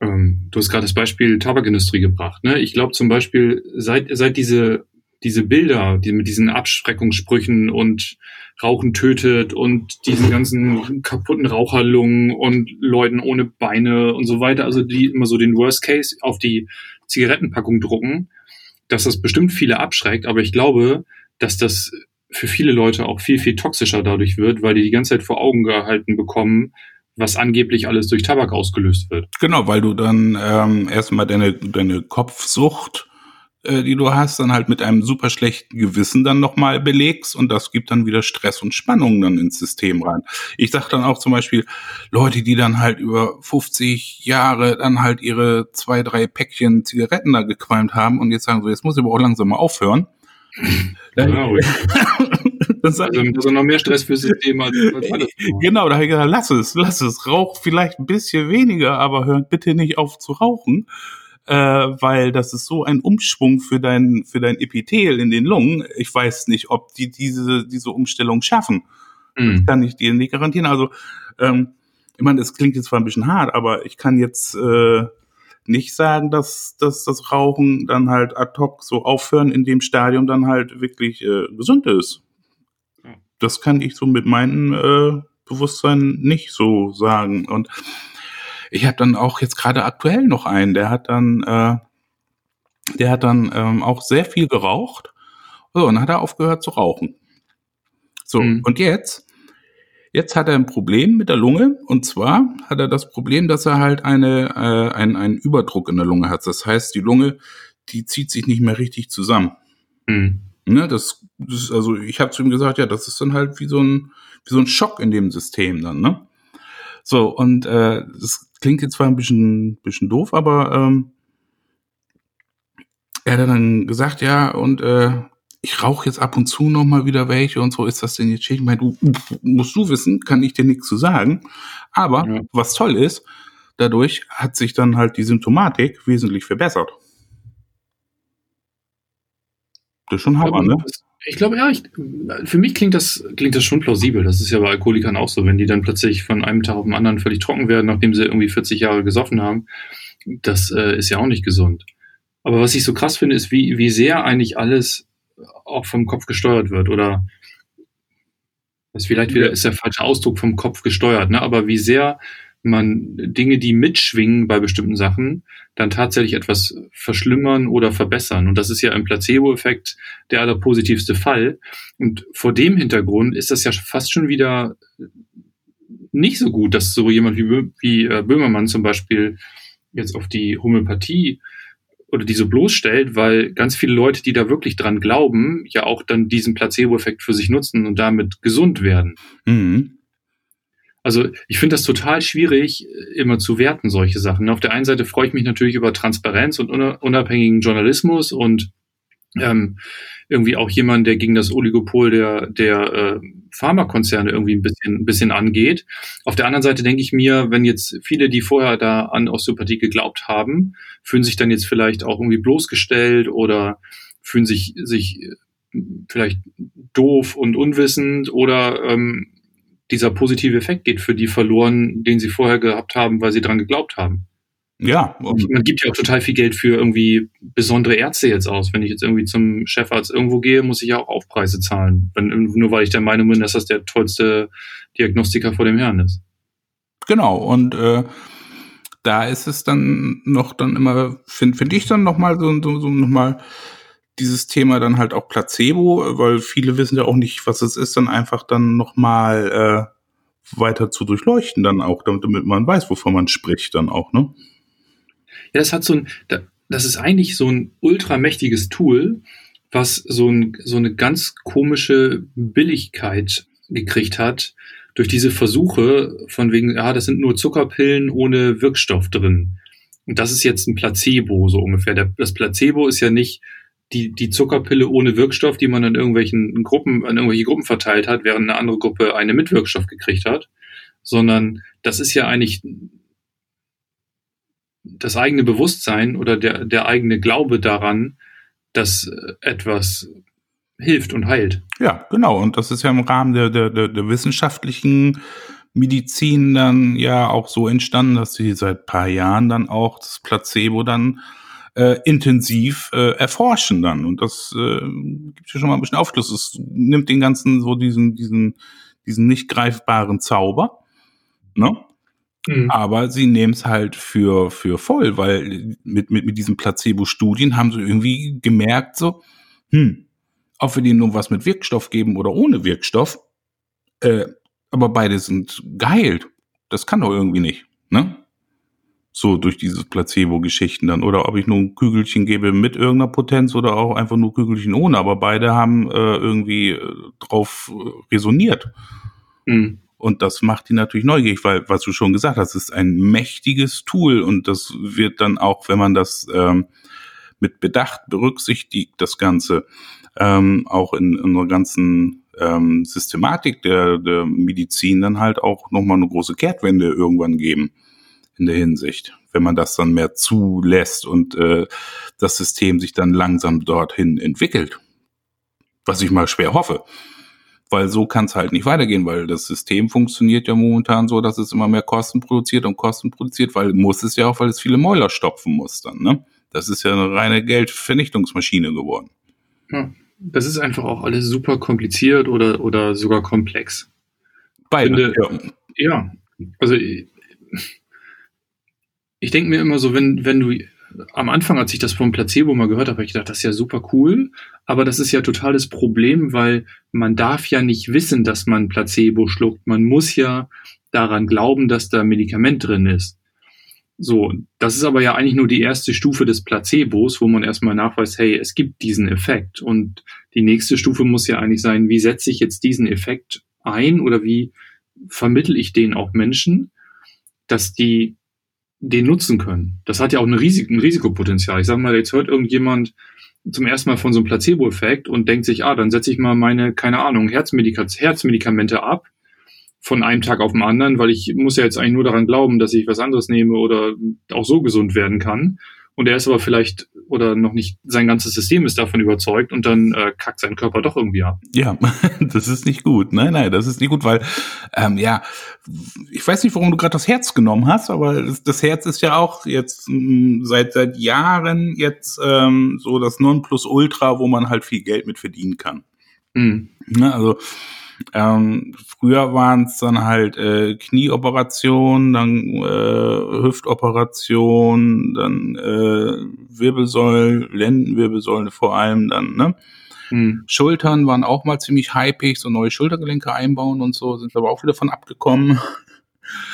[0.00, 2.44] ähm, du hast gerade das Beispiel Tabakindustrie gebracht.
[2.44, 2.60] Ne?
[2.60, 4.86] Ich glaube zum Beispiel, seit, seit diese,
[5.24, 8.16] diese Bilder, die mit diesen Abschreckungssprüchen und
[8.62, 14.82] Rauchen tötet und diesen ganzen kaputten Raucherlungen und Leuten ohne Beine und so weiter, also
[14.82, 16.68] die immer so den Worst Case auf die
[17.06, 18.28] Zigarettenpackung drucken,
[18.88, 21.04] dass das bestimmt viele abschreckt, aber ich glaube,
[21.38, 21.90] dass das
[22.30, 25.40] für viele Leute auch viel, viel toxischer dadurch wird, weil die die ganze Zeit vor
[25.40, 26.72] Augen gehalten bekommen,
[27.16, 29.26] was angeblich alles durch Tabak ausgelöst wird.
[29.40, 33.05] Genau, weil du dann ähm, erstmal deine, deine Kopfsucht
[33.66, 37.50] äh, die du hast, dann halt mit einem super schlechten Gewissen dann nochmal belegst und
[37.50, 40.22] das gibt dann wieder Stress und Spannung dann ins System rein.
[40.56, 41.64] Ich sag dann auch zum Beispiel
[42.10, 47.42] Leute, die dann halt über 50 Jahre dann halt ihre zwei, drei Päckchen Zigaretten da
[47.42, 50.06] gequalmt haben und jetzt sagen so, jetzt muss ich aber auch langsam mal aufhören.
[51.14, 51.54] Genau.
[52.82, 55.28] das also, also noch mehr Stress fürs System als, als alles.
[55.60, 57.26] Genau, da habe ich gesagt, lass es, lass es.
[57.26, 60.86] Rauch vielleicht ein bisschen weniger, aber hör bitte nicht auf zu rauchen
[61.46, 65.84] äh, weil das ist so ein Umschwung für dein, für dein Epithel in den Lungen.
[65.96, 68.84] Ich weiß nicht, ob die diese, diese Umstellung schaffen.
[69.36, 69.56] Mhm.
[69.56, 70.66] Das kann ich dir nicht garantieren.
[70.66, 70.90] Also,
[71.38, 71.74] ähm,
[72.16, 75.04] ich meine, es klingt jetzt zwar ein bisschen hart, aber ich kann jetzt äh,
[75.66, 80.26] nicht sagen, dass, dass das Rauchen dann halt ad hoc so aufhören in dem Stadium
[80.26, 82.22] dann halt wirklich äh, gesund ist.
[83.38, 87.46] Das kann ich so mit meinem äh, Bewusstsein nicht so sagen.
[87.46, 87.68] Und
[88.70, 91.76] ich habe dann auch jetzt gerade aktuell noch einen, der hat dann, äh,
[92.98, 95.12] der hat dann ähm, auch sehr viel geraucht.
[95.74, 97.16] So, und dann hat er aufgehört zu rauchen.
[98.24, 98.62] So, mhm.
[98.64, 99.26] und jetzt,
[100.12, 101.78] jetzt hat er ein Problem mit der Lunge.
[101.86, 105.96] Und zwar hat er das Problem, dass er halt eine, äh, einen, einen Überdruck in
[105.96, 106.46] der Lunge hat.
[106.46, 107.38] Das heißt, die Lunge,
[107.90, 109.52] die zieht sich nicht mehr richtig zusammen.
[110.06, 110.40] Mhm.
[110.68, 113.68] Ne, das, das, also ich habe zu ihm gesagt, ja, das ist dann halt wie
[113.68, 114.10] so ein,
[114.44, 116.26] wie so ein Schock in dem System dann, ne?
[117.04, 121.12] So, und äh, das klingt jetzt zwar ein bisschen, bisschen doof, aber ähm,
[123.24, 125.10] er hat dann gesagt, ja, und äh,
[125.60, 128.30] ich rauche jetzt ab und zu noch mal wieder welche und so ist das denn
[128.30, 128.96] jetzt Ich meine, du
[129.42, 131.40] musst du wissen, kann ich dir nichts zu sagen.
[131.90, 132.40] Aber ja.
[132.52, 133.24] was toll ist,
[133.76, 136.90] dadurch hat sich dann halt die Symptomatik wesentlich verbessert.
[140.08, 140.76] Das ist schon Hammer, ne?
[141.24, 141.82] Ich glaube, ja, ich,
[142.44, 144.22] für mich klingt das, klingt das schon plausibel.
[144.22, 146.84] Das ist ja bei Alkoholikern auch so, wenn die dann plötzlich von einem Tag auf
[146.84, 149.66] den anderen völlig trocken werden, nachdem sie irgendwie 40 Jahre gesoffen haben.
[150.26, 151.84] Das äh, ist ja auch nicht gesund.
[152.42, 155.08] Aber was ich so krass finde, ist, wie, wie sehr eigentlich alles
[155.64, 156.88] auch vom Kopf gesteuert wird.
[156.88, 157.24] Oder
[158.92, 161.42] das vielleicht wieder ist der falsche Ausdruck vom Kopf gesteuert, ne?
[161.42, 162.18] Aber wie sehr
[162.62, 165.44] man Dinge, die mitschwingen bei bestimmten Sachen,
[165.76, 168.48] dann tatsächlich etwas verschlimmern oder verbessern.
[168.48, 169.96] Und das ist ja im Placebo-Effekt
[170.30, 171.58] der allerpositivste Fall.
[171.98, 174.76] Und vor dem Hintergrund ist das ja fast schon wieder
[176.12, 179.36] nicht so gut, dass so jemand wie, wie äh, Böhmermann zum Beispiel
[179.92, 181.40] jetzt auf die Homöopathie
[182.08, 186.02] oder die so bloßstellt, weil ganz viele Leute, die da wirklich dran glauben, ja auch
[186.02, 189.16] dann diesen Placebo-Effekt für sich nutzen und damit gesund werden.
[189.44, 189.95] Mhm.
[191.06, 194.48] Also ich finde das total schwierig, immer zu werten, solche Sachen.
[194.48, 198.72] Auf der einen Seite freue ich mich natürlich über Transparenz und unabhängigen Journalismus und
[199.38, 199.78] ähm,
[200.28, 203.20] irgendwie auch jemand, der gegen das Oligopol der, der äh,
[203.52, 205.86] Pharmakonzerne irgendwie ein bisschen, ein bisschen angeht.
[206.24, 209.78] Auf der anderen Seite denke ich mir, wenn jetzt viele, die vorher da an Osteopathie
[209.78, 210.72] geglaubt haben,
[211.04, 213.78] fühlen sich dann jetzt vielleicht auch irgendwie bloßgestellt oder
[214.22, 216.40] fühlen sich, sich äh, vielleicht
[216.94, 219.28] doof und unwissend oder ähm,
[219.90, 223.58] dieser positive Effekt geht für die verloren, den sie vorher gehabt haben, weil sie dran
[223.58, 224.26] geglaubt haben.
[224.78, 225.16] Ja.
[225.20, 228.72] Man gibt ja auch total viel Geld für irgendwie besondere Ärzte jetzt aus.
[228.72, 232.10] Wenn ich jetzt irgendwie zum Chefarzt irgendwo gehe, muss ich ja auch Aufpreise zahlen.
[232.14, 234.50] Wenn, nur weil ich der Meinung bin, dass das der tollste
[234.98, 236.20] Diagnostiker vor dem Herrn ist.
[237.06, 237.36] Genau.
[237.36, 238.04] Und äh,
[239.02, 242.90] da ist es dann noch dann immer, finde find ich dann nochmal so, so, so
[242.90, 243.38] nochmal
[244.18, 247.96] dieses Thema dann halt auch Placebo, weil viele wissen ja auch nicht, was es ist,
[247.96, 253.28] dann einfach dann nochmal äh, weiter zu durchleuchten, dann auch, damit, man weiß, wovon man
[253.28, 254.32] spricht, dann auch, ne?
[255.52, 256.08] Ja, das hat so ein,
[256.68, 259.20] das ist eigentlich so ein ultramächtiges Tool,
[259.70, 264.54] was so, ein, so eine ganz komische Billigkeit gekriegt hat
[264.94, 269.58] durch diese Versuche von wegen, ja, das sind nur Zuckerpillen ohne Wirkstoff drin.
[270.06, 271.94] Und das ist jetzt ein Placebo, so ungefähr.
[271.94, 273.42] Der, das Placebo ist ja nicht
[273.92, 278.24] die, die Zuckerpille ohne Wirkstoff, die man an irgendwelchen Gruppen, an irgendwelche Gruppen verteilt hat,
[278.24, 280.48] während eine andere Gruppe eine mit Wirkstoff gekriegt hat,
[281.02, 282.62] sondern das ist ja eigentlich
[284.82, 288.18] das eigene Bewusstsein oder der, der eigene Glaube daran,
[288.72, 290.08] dass etwas
[290.78, 291.62] hilft und heilt.
[291.78, 292.38] Ja, genau.
[292.40, 295.20] Und das ist ja im Rahmen der, der, der, der wissenschaftlichen
[295.74, 300.82] Medizin dann ja auch so entstanden, dass sie seit paar Jahren dann auch das Placebo
[300.82, 301.20] dann
[301.76, 304.06] äh, intensiv äh, erforschen dann.
[304.06, 306.30] Und das äh, gibt ja schon mal ein bisschen Aufschluss.
[306.30, 308.54] Es nimmt den ganzen so diesen, diesen,
[309.04, 310.78] diesen nicht greifbaren Zauber,
[311.54, 311.76] ne?
[312.48, 312.70] Mhm.
[312.70, 317.72] Aber sie nehmen es halt für, für voll, weil mit, mit, mit diesen Placebo-Studien haben
[317.72, 319.22] sie irgendwie gemerkt, so,
[319.70, 320.06] hm,
[320.58, 323.18] ob wir denen nur was mit Wirkstoff geben oder ohne Wirkstoff,
[324.00, 324.26] äh,
[324.70, 326.28] aber beide sind geheilt.
[326.68, 328.16] Das kann doch irgendwie nicht, ne?
[329.18, 331.02] So durch diese Placebo-Geschichten dann.
[331.02, 334.74] Oder ob ich nur ein Kügelchen gebe mit irgendeiner Potenz oder auch einfach nur Kügelchen
[334.74, 334.98] ohne.
[334.98, 338.68] Aber beide haben äh, irgendwie äh, drauf äh, resoniert.
[339.46, 339.78] Mhm.
[339.96, 343.86] Und das macht die natürlich neugierig, weil, was du schon gesagt hast, ist ein mächtiges
[343.86, 346.66] Tool und das wird dann auch, wenn man das ähm,
[347.40, 349.64] mit Bedacht berücksichtigt, das Ganze,
[350.18, 355.96] ähm, auch in, in unserer ganzen ähm, Systematik der, der Medizin dann halt auch nochmal
[355.96, 357.72] eine große Kehrtwende irgendwann geben
[358.38, 361.66] in der Hinsicht, wenn man das dann mehr zulässt und äh,
[362.18, 364.78] das System sich dann langsam dorthin entwickelt.
[365.84, 366.84] Was ich mal schwer hoffe.
[367.68, 371.36] Weil so kann es halt nicht weitergehen, weil das System funktioniert ja momentan so, dass
[371.38, 374.60] es immer mehr Kosten produziert und Kosten produziert, weil muss es ja auch, weil es
[374.60, 375.98] viele Mäuler stopfen muss dann.
[375.98, 376.24] Ne?
[376.50, 379.10] Das ist ja eine reine Geldvernichtungsmaschine geworden.
[379.70, 383.90] Ja, das ist einfach auch alles super kompliziert oder, oder sogar komplex.
[384.70, 385.12] Beide.
[385.12, 385.90] Finde, ja.
[385.90, 386.12] ja,
[386.60, 386.76] also
[389.20, 390.58] ich denke mir immer so, wenn, wenn du
[391.12, 393.42] am Anfang, als ich das vom Placebo mal gehört habe, habe ich gedacht, das ist
[393.42, 394.30] ja super cool,
[394.64, 399.26] aber das ist ja totales Problem, weil man darf ja nicht wissen, dass man Placebo
[399.26, 399.66] schluckt.
[399.66, 400.48] Man muss ja
[400.90, 403.18] daran glauben, dass da Medikament drin ist.
[403.98, 407.74] So, das ist aber ja eigentlich nur die erste Stufe des Placebos, wo man erstmal
[407.74, 409.62] nachweist, hey, es gibt diesen Effekt.
[409.62, 414.00] Und die nächste Stufe muss ja eigentlich sein, wie setze ich jetzt diesen Effekt ein
[414.00, 414.52] oder wie
[415.08, 416.70] vermittel ich den auch Menschen,
[417.46, 418.16] dass die
[418.80, 419.80] den nutzen können.
[419.84, 421.60] Das hat ja auch ein, Risik ein Risikopotenzial.
[421.60, 422.94] Ich sag mal, jetzt hört irgendjemand
[423.50, 426.34] zum ersten Mal von so einem Placebo-Effekt und denkt sich, ah, dann setze ich mal
[426.34, 429.06] meine, keine Ahnung, Herzmedika Herzmedikamente ab
[429.80, 432.58] von einem Tag auf den anderen, weil ich muss ja jetzt eigentlich nur daran glauben,
[432.58, 433.94] dass ich was anderes nehme oder
[434.32, 435.58] auch so gesund werden kann
[435.96, 439.66] und er ist aber vielleicht oder noch nicht, sein ganzes System ist davon überzeugt und
[439.66, 441.40] dann äh, kackt sein Körper doch irgendwie ab.
[441.54, 441.76] Ja,
[442.20, 443.12] das ist nicht gut.
[443.12, 444.22] Nein, nein, das ist nicht gut, weil,
[444.74, 445.22] ähm, ja,
[446.10, 449.02] ich weiß nicht, warum du gerade das Herz genommen hast, aber das, das Herz ist
[449.02, 454.48] ja auch jetzt mh, mm, seit seit Jahren jetzt ähm, so das Nonplusultra, wo man
[454.48, 455.84] halt viel Geld mit verdienen kann.
[456.34, 456.68] Mhm.
[456.88, 457.38] Ja, also
[458.12, 468.50] Ähm, früher waren es dann halt äh, Knieoperationen, dann äh, Hüftoperation, dann äh, Wirbelsäule, Lendenwirbelsäule
[468.50, 469.54] vor allem dann, ne?
[470.08, 470.44] Hm.
[470.46, 474.62] Schultern waren auch mal ziemlich hypig, so neue Schultergelenke einbauen und so, sind aber auch
[474.62, 475.58] wieder von abgekommen.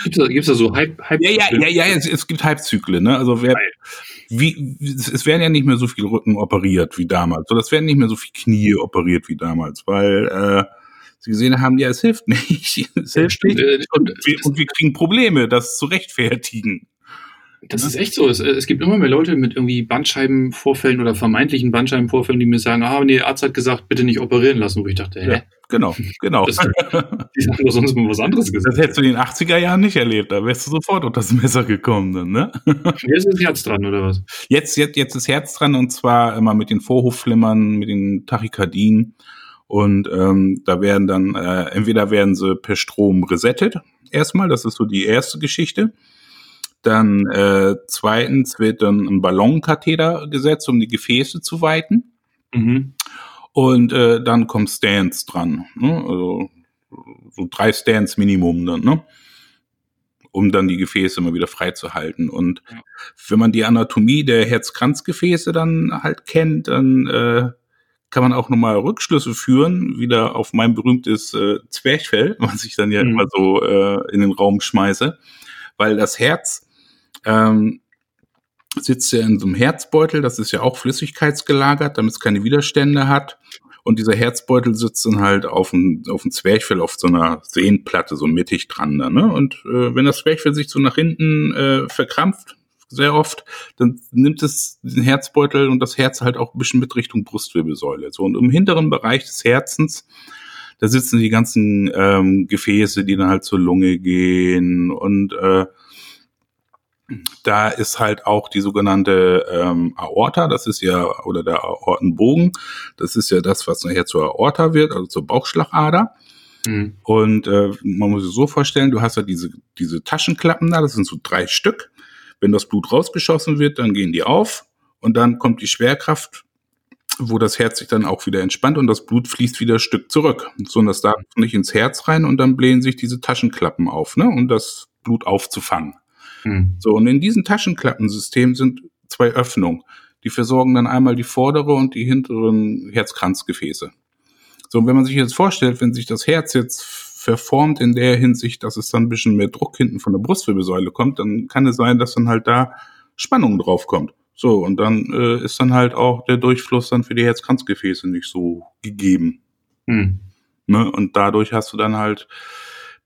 [0.05, 3.05] Gibt es da, da so Hype, Hype Ja, ja, ja, ja, es, es gibt Hypezyklen,
[3.05, 3.17] ne?
[3.17, 3.57] Also wer,
[4.29, 7.45] wie, es werden ja nicht mehr so viel Rücken operiert wie damals.
[7.49, 10.65] So, das werden nicht mehr so viel Knie operiert wie damals, weil äh,
[11.23, 12.91] sie gesehen haben, ja, es hilft nicht.
[12.97, 13.59] es hilft nicht.
[13.59, 16.89] Äh, Und wir, und wir kriegen Probleme, das zu rechtfertigen.
[17.69, 18.29] Das ist echt so.
[18.29, 22.83] Es, es gibt immer mehr Leute mit irgendwie Bandscheibenvorfällen oder vermeintlichen Bandscheibenvorfällen, die mir sagen,
[22.83, 25.31] ah, nee, der Arzt hat gesagt, bitte nicht operieren lassen, wo ich dachte, hä?
[25.31, 26.45] Ja, genau, genau.
[26.45, 28.79] Das, die haben doch sonst mal was anderes Das gesagt.
[28.79, 31.63] hättest du in den 80er Jahren nicht erlebt, da wärst du sofort unter das Messer
[31.63, 32.51] gekommen, dann, ne?
[32.67, 34.25] Jetzt ist das Herz dran, oder was?
[34.49, 39.15] Jetzt, jetzt, jetzt ist Herz dran und zwar immer mit den Vorhofflimmern, mit den Tachykardien.
[39.73, 43.77] Und ähm, da werden dann, äh, entweder werden sie per Strom resettet,
[44.11, 45.95] erstmal, das ist so die erste Geschichte.
[46.83, 52.13] Dann äh, zweitens wird dann ein Ballonkatheter gesetzt, um die Gefäße zu weiten.
[52.53, 52.93] Mhm.
[53.53, 55.65] Und äh, dann kommt Stance dran.
[55.75, 55.97] Ne?
[56.03, 56.51] Also
[57.31, 59.03] so drei Stance Minimum dann, ne?
[60.33, 62.29] um dann die Gefäße immer wieder freizuhalten.
[62.29, 62.83] Und Ja.
[63.27, 67.53] wenn man die Anatomie der Herzkranzgefäße dann halt kennt, dann äh,
[68.13, 72.93] kann man auch nochmal Rückschlüsse führen, wieder auf mein berühmtes äh, Zwerchfell, was ich dann
[72.93, 73.11] ja Mhm.
[73.11, 75.19] immer so äh, in den Raum schmeiße,
[75.79, 76.69] weil das Herz
[77.25, 77.81] ähm,
[78.79, 83.09] sitzt ja in so einem Herzbeutel, das ist ja auch flüssigkeitsgelagert, damit es keine Widerstände
[83.09, 83.39] hat.
[83.85, 88.15] Und dieser Herzbeutel sitzt dann halt auf dem, auf dem Zwerchfell, auf so einer Sehnenplatte,
[88.15, 88.99] so mittig dran.
[88.99, 89.27] Da, ne?
[89.33, 92.57] Und äh, wenn das Zwerchfell sich so nach hinten äh, verkrampft,
[92.97, 93.45] sehr oft,
[93.77, 98.13] dann nimmt es den Herzbeutel und das Herz halt auch ein bisschen mit Richtung Brustwirbelsäule.
[98.13, 100.07] So, und im hinteren Bereich des Herzens,
[100.79, 105.67] da sitzen die ganzen ähm, Gefäße, die dann halt zur Lunge gehen und äh,
[107.43, 112.53] da ist halt auch die sogenannte ähm, Aorta, das ist ja, oder der Aortenbogen,
[112.97, 116.15] das ist ja das, was nachher zur Aorta wird, also zur Bauchschlagader.
[116.67, 116.97] Mhm.
[117.03, 120.95] Und äh, man muss sich so vorstellen, du hast ja diese, diese Taschenklappen da, das
[120.95, 121.91] sind so drei Stück.
[122.43, 124.67] Wenn das Blut rausgeschossen wird, dann gehen die auf
[124.99, 126.45] und dann kommt die Schwerkraft,
[127.19, 130.11] wo das Herz sich dann auch wieder entspannt und das Blut fließt wieder ein Stück
[130.11, 130.51] zurück.
[130.67, 134.17] So, und das darf nicht ins Herz rein und dann blähen sich diese Taschenklappen auf,
[134.17, 135.95] ne, um das Blut aufzufangen.
[136.43, 136.75] Mhm.
[136.81, 139.83] So, und in diesem Taschenklappensystem sind zwei Öffnungen.
[140.25, 143.93] Die versorgen dann einmal die vordere und die hinteren Herzkranzgefäße.
[144.69, 146.83] So, und wenn man sich jetzt vorstellt, wenn sich das Herz jetzt
[147.23, 150.91] verformt in der Hinsicht, dass es dann ein bisschen mehr Druck hinten von der Brustwirbelsäule
[150.91, 152.73] kommt, dann kann es sein, dass dann halt da
[153.17, 154.13] Spannung drauf kommt.
[154.35, 158.27] So, und dann äh, ist dann halt auch der Durchfluss dann für die Herzkranzgefäße nicht
[158.27, 159.43] so gegeben.
[159.87, 160.21] Mhm.
[160.67, 160.91] Ne?
[160.91, 162.27] Und dadurch hast du dann halt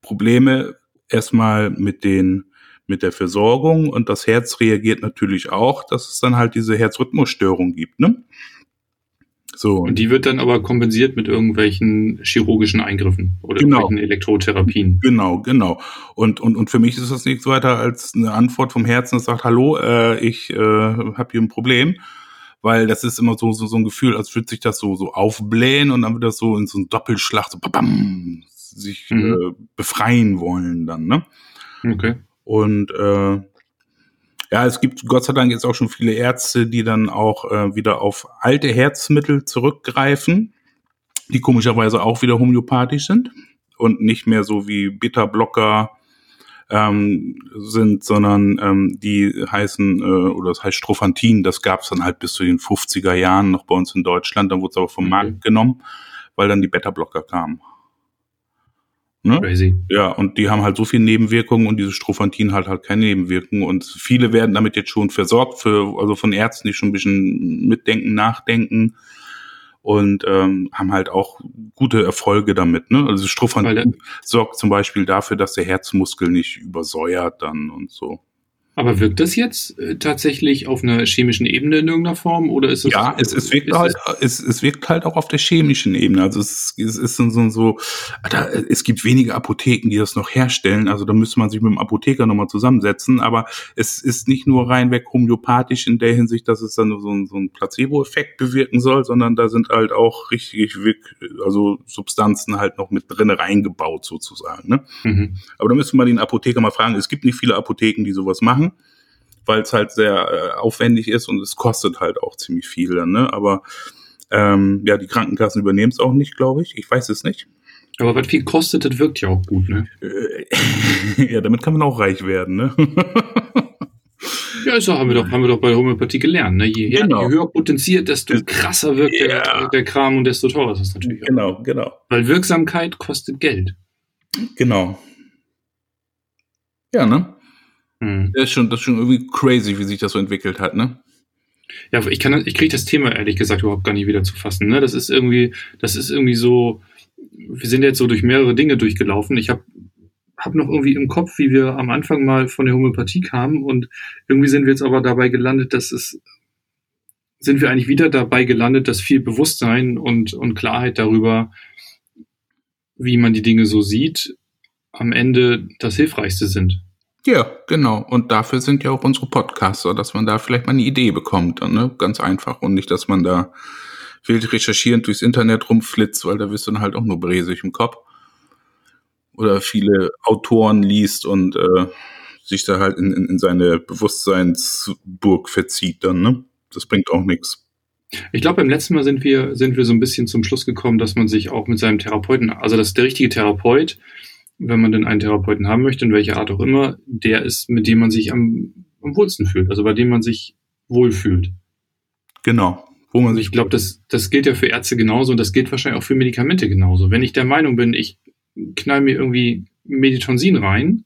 [0.00, 0.76] Probleme
[1.08, 2.44] erstmal mit den
[2.88, 7.74] mit der Versorgung und das Herz reagiert natürlich auch, dass es dann halt diese Herzrhythmusstörung
[7.74, 8.22] gibt, ne?
[9.56, 9.78] So.
[9.78, 13.80] Und die wird dann aber kompensiert mit irgendwelchen chirurgischen Eingriffen oder Genau.
[13.80, 15.00] irgendwelchen Elektrotherapien.
[15.00, 15.80] Genau, genau.
[16.14, 19.24] Und, und, und für mich ist das nichts weiter als eine Antwort vom Herzen, das
[19.24, 21.96] sagt, hallo, äh, ich äh, habe hier ein Problem.
[22.62, 25.12] Weil das ist immer so, so, so ein Gefühl, als würde sich das so, so
[25.12, 29.32] aufblähen und dann wird das so in so einen Doppelschlag so bam, sich Mhm.
[29.32, 31.24] äh, befreien wollen dann, ne?
[31.84, 32.14] Okay.
[32.44, 33.40] Und äh,
[34.50, 37.74] ja, es gibt Gott sei Dank jetzt auch schon viele Ärzte, die dann auch äh,
[37.74, 40.54] wieder auf alte Herzmittel zurückgreifen,
[41.28, 43.30] die komischerweise auch wieder homöopathisch sind
[43.78, 45.90] und nicht mehr so wie Beta-Blocker
[46.70, 52.04] ähm, sind, sondern ähm, die heißen, äh, oder das heißt Strophantin, das gab es dann
[52.04, 54.88] halt bis zu den 50er Jahren noch bei uns in Deutschland, dann wurde es aber
[54.88, 55.10] vom Okay.
[55.10, 55.82] Markt genommen,
[56.34, 57.60] weil dann die Beta-Blocker kamen.
[59.26, 59.40] Ne?
[59.40, 59.74] Crazy.
[59.90, 63.64] Ja, und die haben halt so viel Nebenwirkungen und dieses Strophantin halt halt keine Nebenwirkungen
[63.64, 67.66] und viele werden damit jetzt schon versorgt für also von Ärzten, die schon ein bisschen
[67.66, 68.94] mitdenken, nachdenken
[69.82, 71.40] und ähm, haben halt auch
[71.74, 72.90] gute Erfolge damit.
[72.90, 73.04] Ne?
[73.08, 78.20] Also Strophantin sorgt zum Beispiel dafür, dass der Herzmuskel nicht übersäuert dann und so.
[78.78, 82.84] Aber wirkt das jetzt äh, tatsächlich auf einer chemischen Ebene in irgendeiner Form oder ist
[82.84, 86.22] es Ja, es, es wirkt halt, es, es wirkt halt auch auf der chemischen Ebene.
[86.22, 87.78] Also es, es ist so, so, so
[88.30, 90.88] da, es gibt wenige Apotheken, die das noch herstellen.
[90.88, 93.18] Also da müsste man sich mit dem Apotheker nochmal zusammensetzen.
[93.20, 97.26] Aber es ist nicht nur reinweg homöopathisch in der Hinsicht, dass es dann so, ein-
[97.26, 100.76] so einen Placebo-Effekt bewirken soll, sondern da sind halt auch richtig,
[101.42, 104.68] also Substanzen halt noch mit drin reingebaut sozusagen.
[104.68, 104.84] Ne?
[105.02, 105.36] Mhm.
[105.58, 106.94] Aber da müsste man den Apotheker mal fragen.
[106.94, 108.65] Es gibt nicht viele Apotheken, die sowas machen,
[109.46, 113.10] weil es halt sehr äh, aufwendig ist und es kostet halt auch ziemlich viel dann,
[113.12, 113.32] ne?
[113.32, 113.62] Aber
[114.30, 116.76] ähm, ja, die Krankenkassen übernehmen es auch nicht, glaube ich.
[116.76, 117.46] Ich weiß es nicht.
[117.98, 119.86] Aber was viel kostet, das wirkt ja auch gut, ne?
[121.16, 122.74] ja, damit kann man auch reich werden, ne?
[124.66, 126.66] ja, so haben wir doch, haben wir doch bei der Homöopathie gelernt, ne?
[126.66, 127.22] Je, Genau.
[127.22, 129.26] je höher potenziert, desto krasser wirkt Ja.
[129.60, 131.26] der, der Kram und desto teurer ist es natürlich auch.
[131.28, 131.92] Genau, genau.
[132.08, 133.74] Weil Wirksamkeit kostet Geld.
[134.56, 134.98] Genau.
[136.94, 137.35] Ja, ne?
[138.02, 138.32] Hm.
[138.34, 140.98] Das ist schon, das ist schon irgendwie crazy, wie sich das so entwickelt hat, ne?
[141.92, 144.68] Ja, ich kann, ich kriege das Thema ehrlich gesagt überhaupt gar nicht wieder zu fassen.
[144.68, 144.80] Ne?
[144.80, 146.82] Das ist irgendwie, das ist irgendwie so.
[147.16, 149.36] Wir sind jetzt so durch mehrere Dinge durchgelaufen.
[149.36, 149.64] Ich habe
[150.38, 153.88] hab noch irgendwie im Kopf, wie wir am Anfang mal von der Homöopathie kamen und
[154.28, 156.20] irgendwie sind wir jetzt aber dabei gelandet, dass es
[157.38, 161.52] sind wir eigentlich wieder dabei gelandet, dass viel Bewusstsein und, und Klarheit darüber,
[162.96, 164.36] wie man die Dinge so sieht,
[164.92, 166.82] am Ende das Hilfreichste sind.
[167.26, 168.06] Ja, genau.
[168.08, 171.60] Und dafür sind ja auch unsere Podcaster, dass man da vielleicht mal eine Idee bekommt,
[171.60, 171.90] ne?
[171.98, 172.62] Ganz einfach.
[172.62, 173.52] Und nicht, dass man da
[174.24, 177.72] wild recherchierend durchs Internet rumflitzt, weil da wirst du dann halt auch nur bresig im
[177.72, 177.96] Kopf.
[179.36, 181.86] Oder viele Autoren liest und äh,
[182.44, 186.44] sich da halt in, in, in seine Bewusstseinsburg verzieht dann, ne?
[186.72, 187.66] Das bringt auch nichts.
[188.32, 190.98] Ich glaube, beim letzten Mal sind wir, sind wir so ein bisschen zum Schluss gekommen,
[190.98, 193.98] dass man sich auch mit seinem Therapeuten, also dass der richtige Therapeut,
[194.58, 197.86] wenn man denn einen Therapeuten haben möchte, in welcher Art auch immer, der ist, mit
[197.86, 200.54] dem man sich am, am wohlsten fühlt, also bei dem man sich
[200.88, 201.52] wohlfühlt.
[202.42, 202.84] Genau.
[203.12, 205.70] Wo man sich ich glaube, das, das gilt ja für Ärzte genauso und das gilt
[205.70, 207.10] wahrscheinlich auch für Medikamente genauso.
[207.10, 208.18] Wenn ich der Meinung bin, ich
[208.76, 211.04] knall mir irgendwie Meditonsin rein,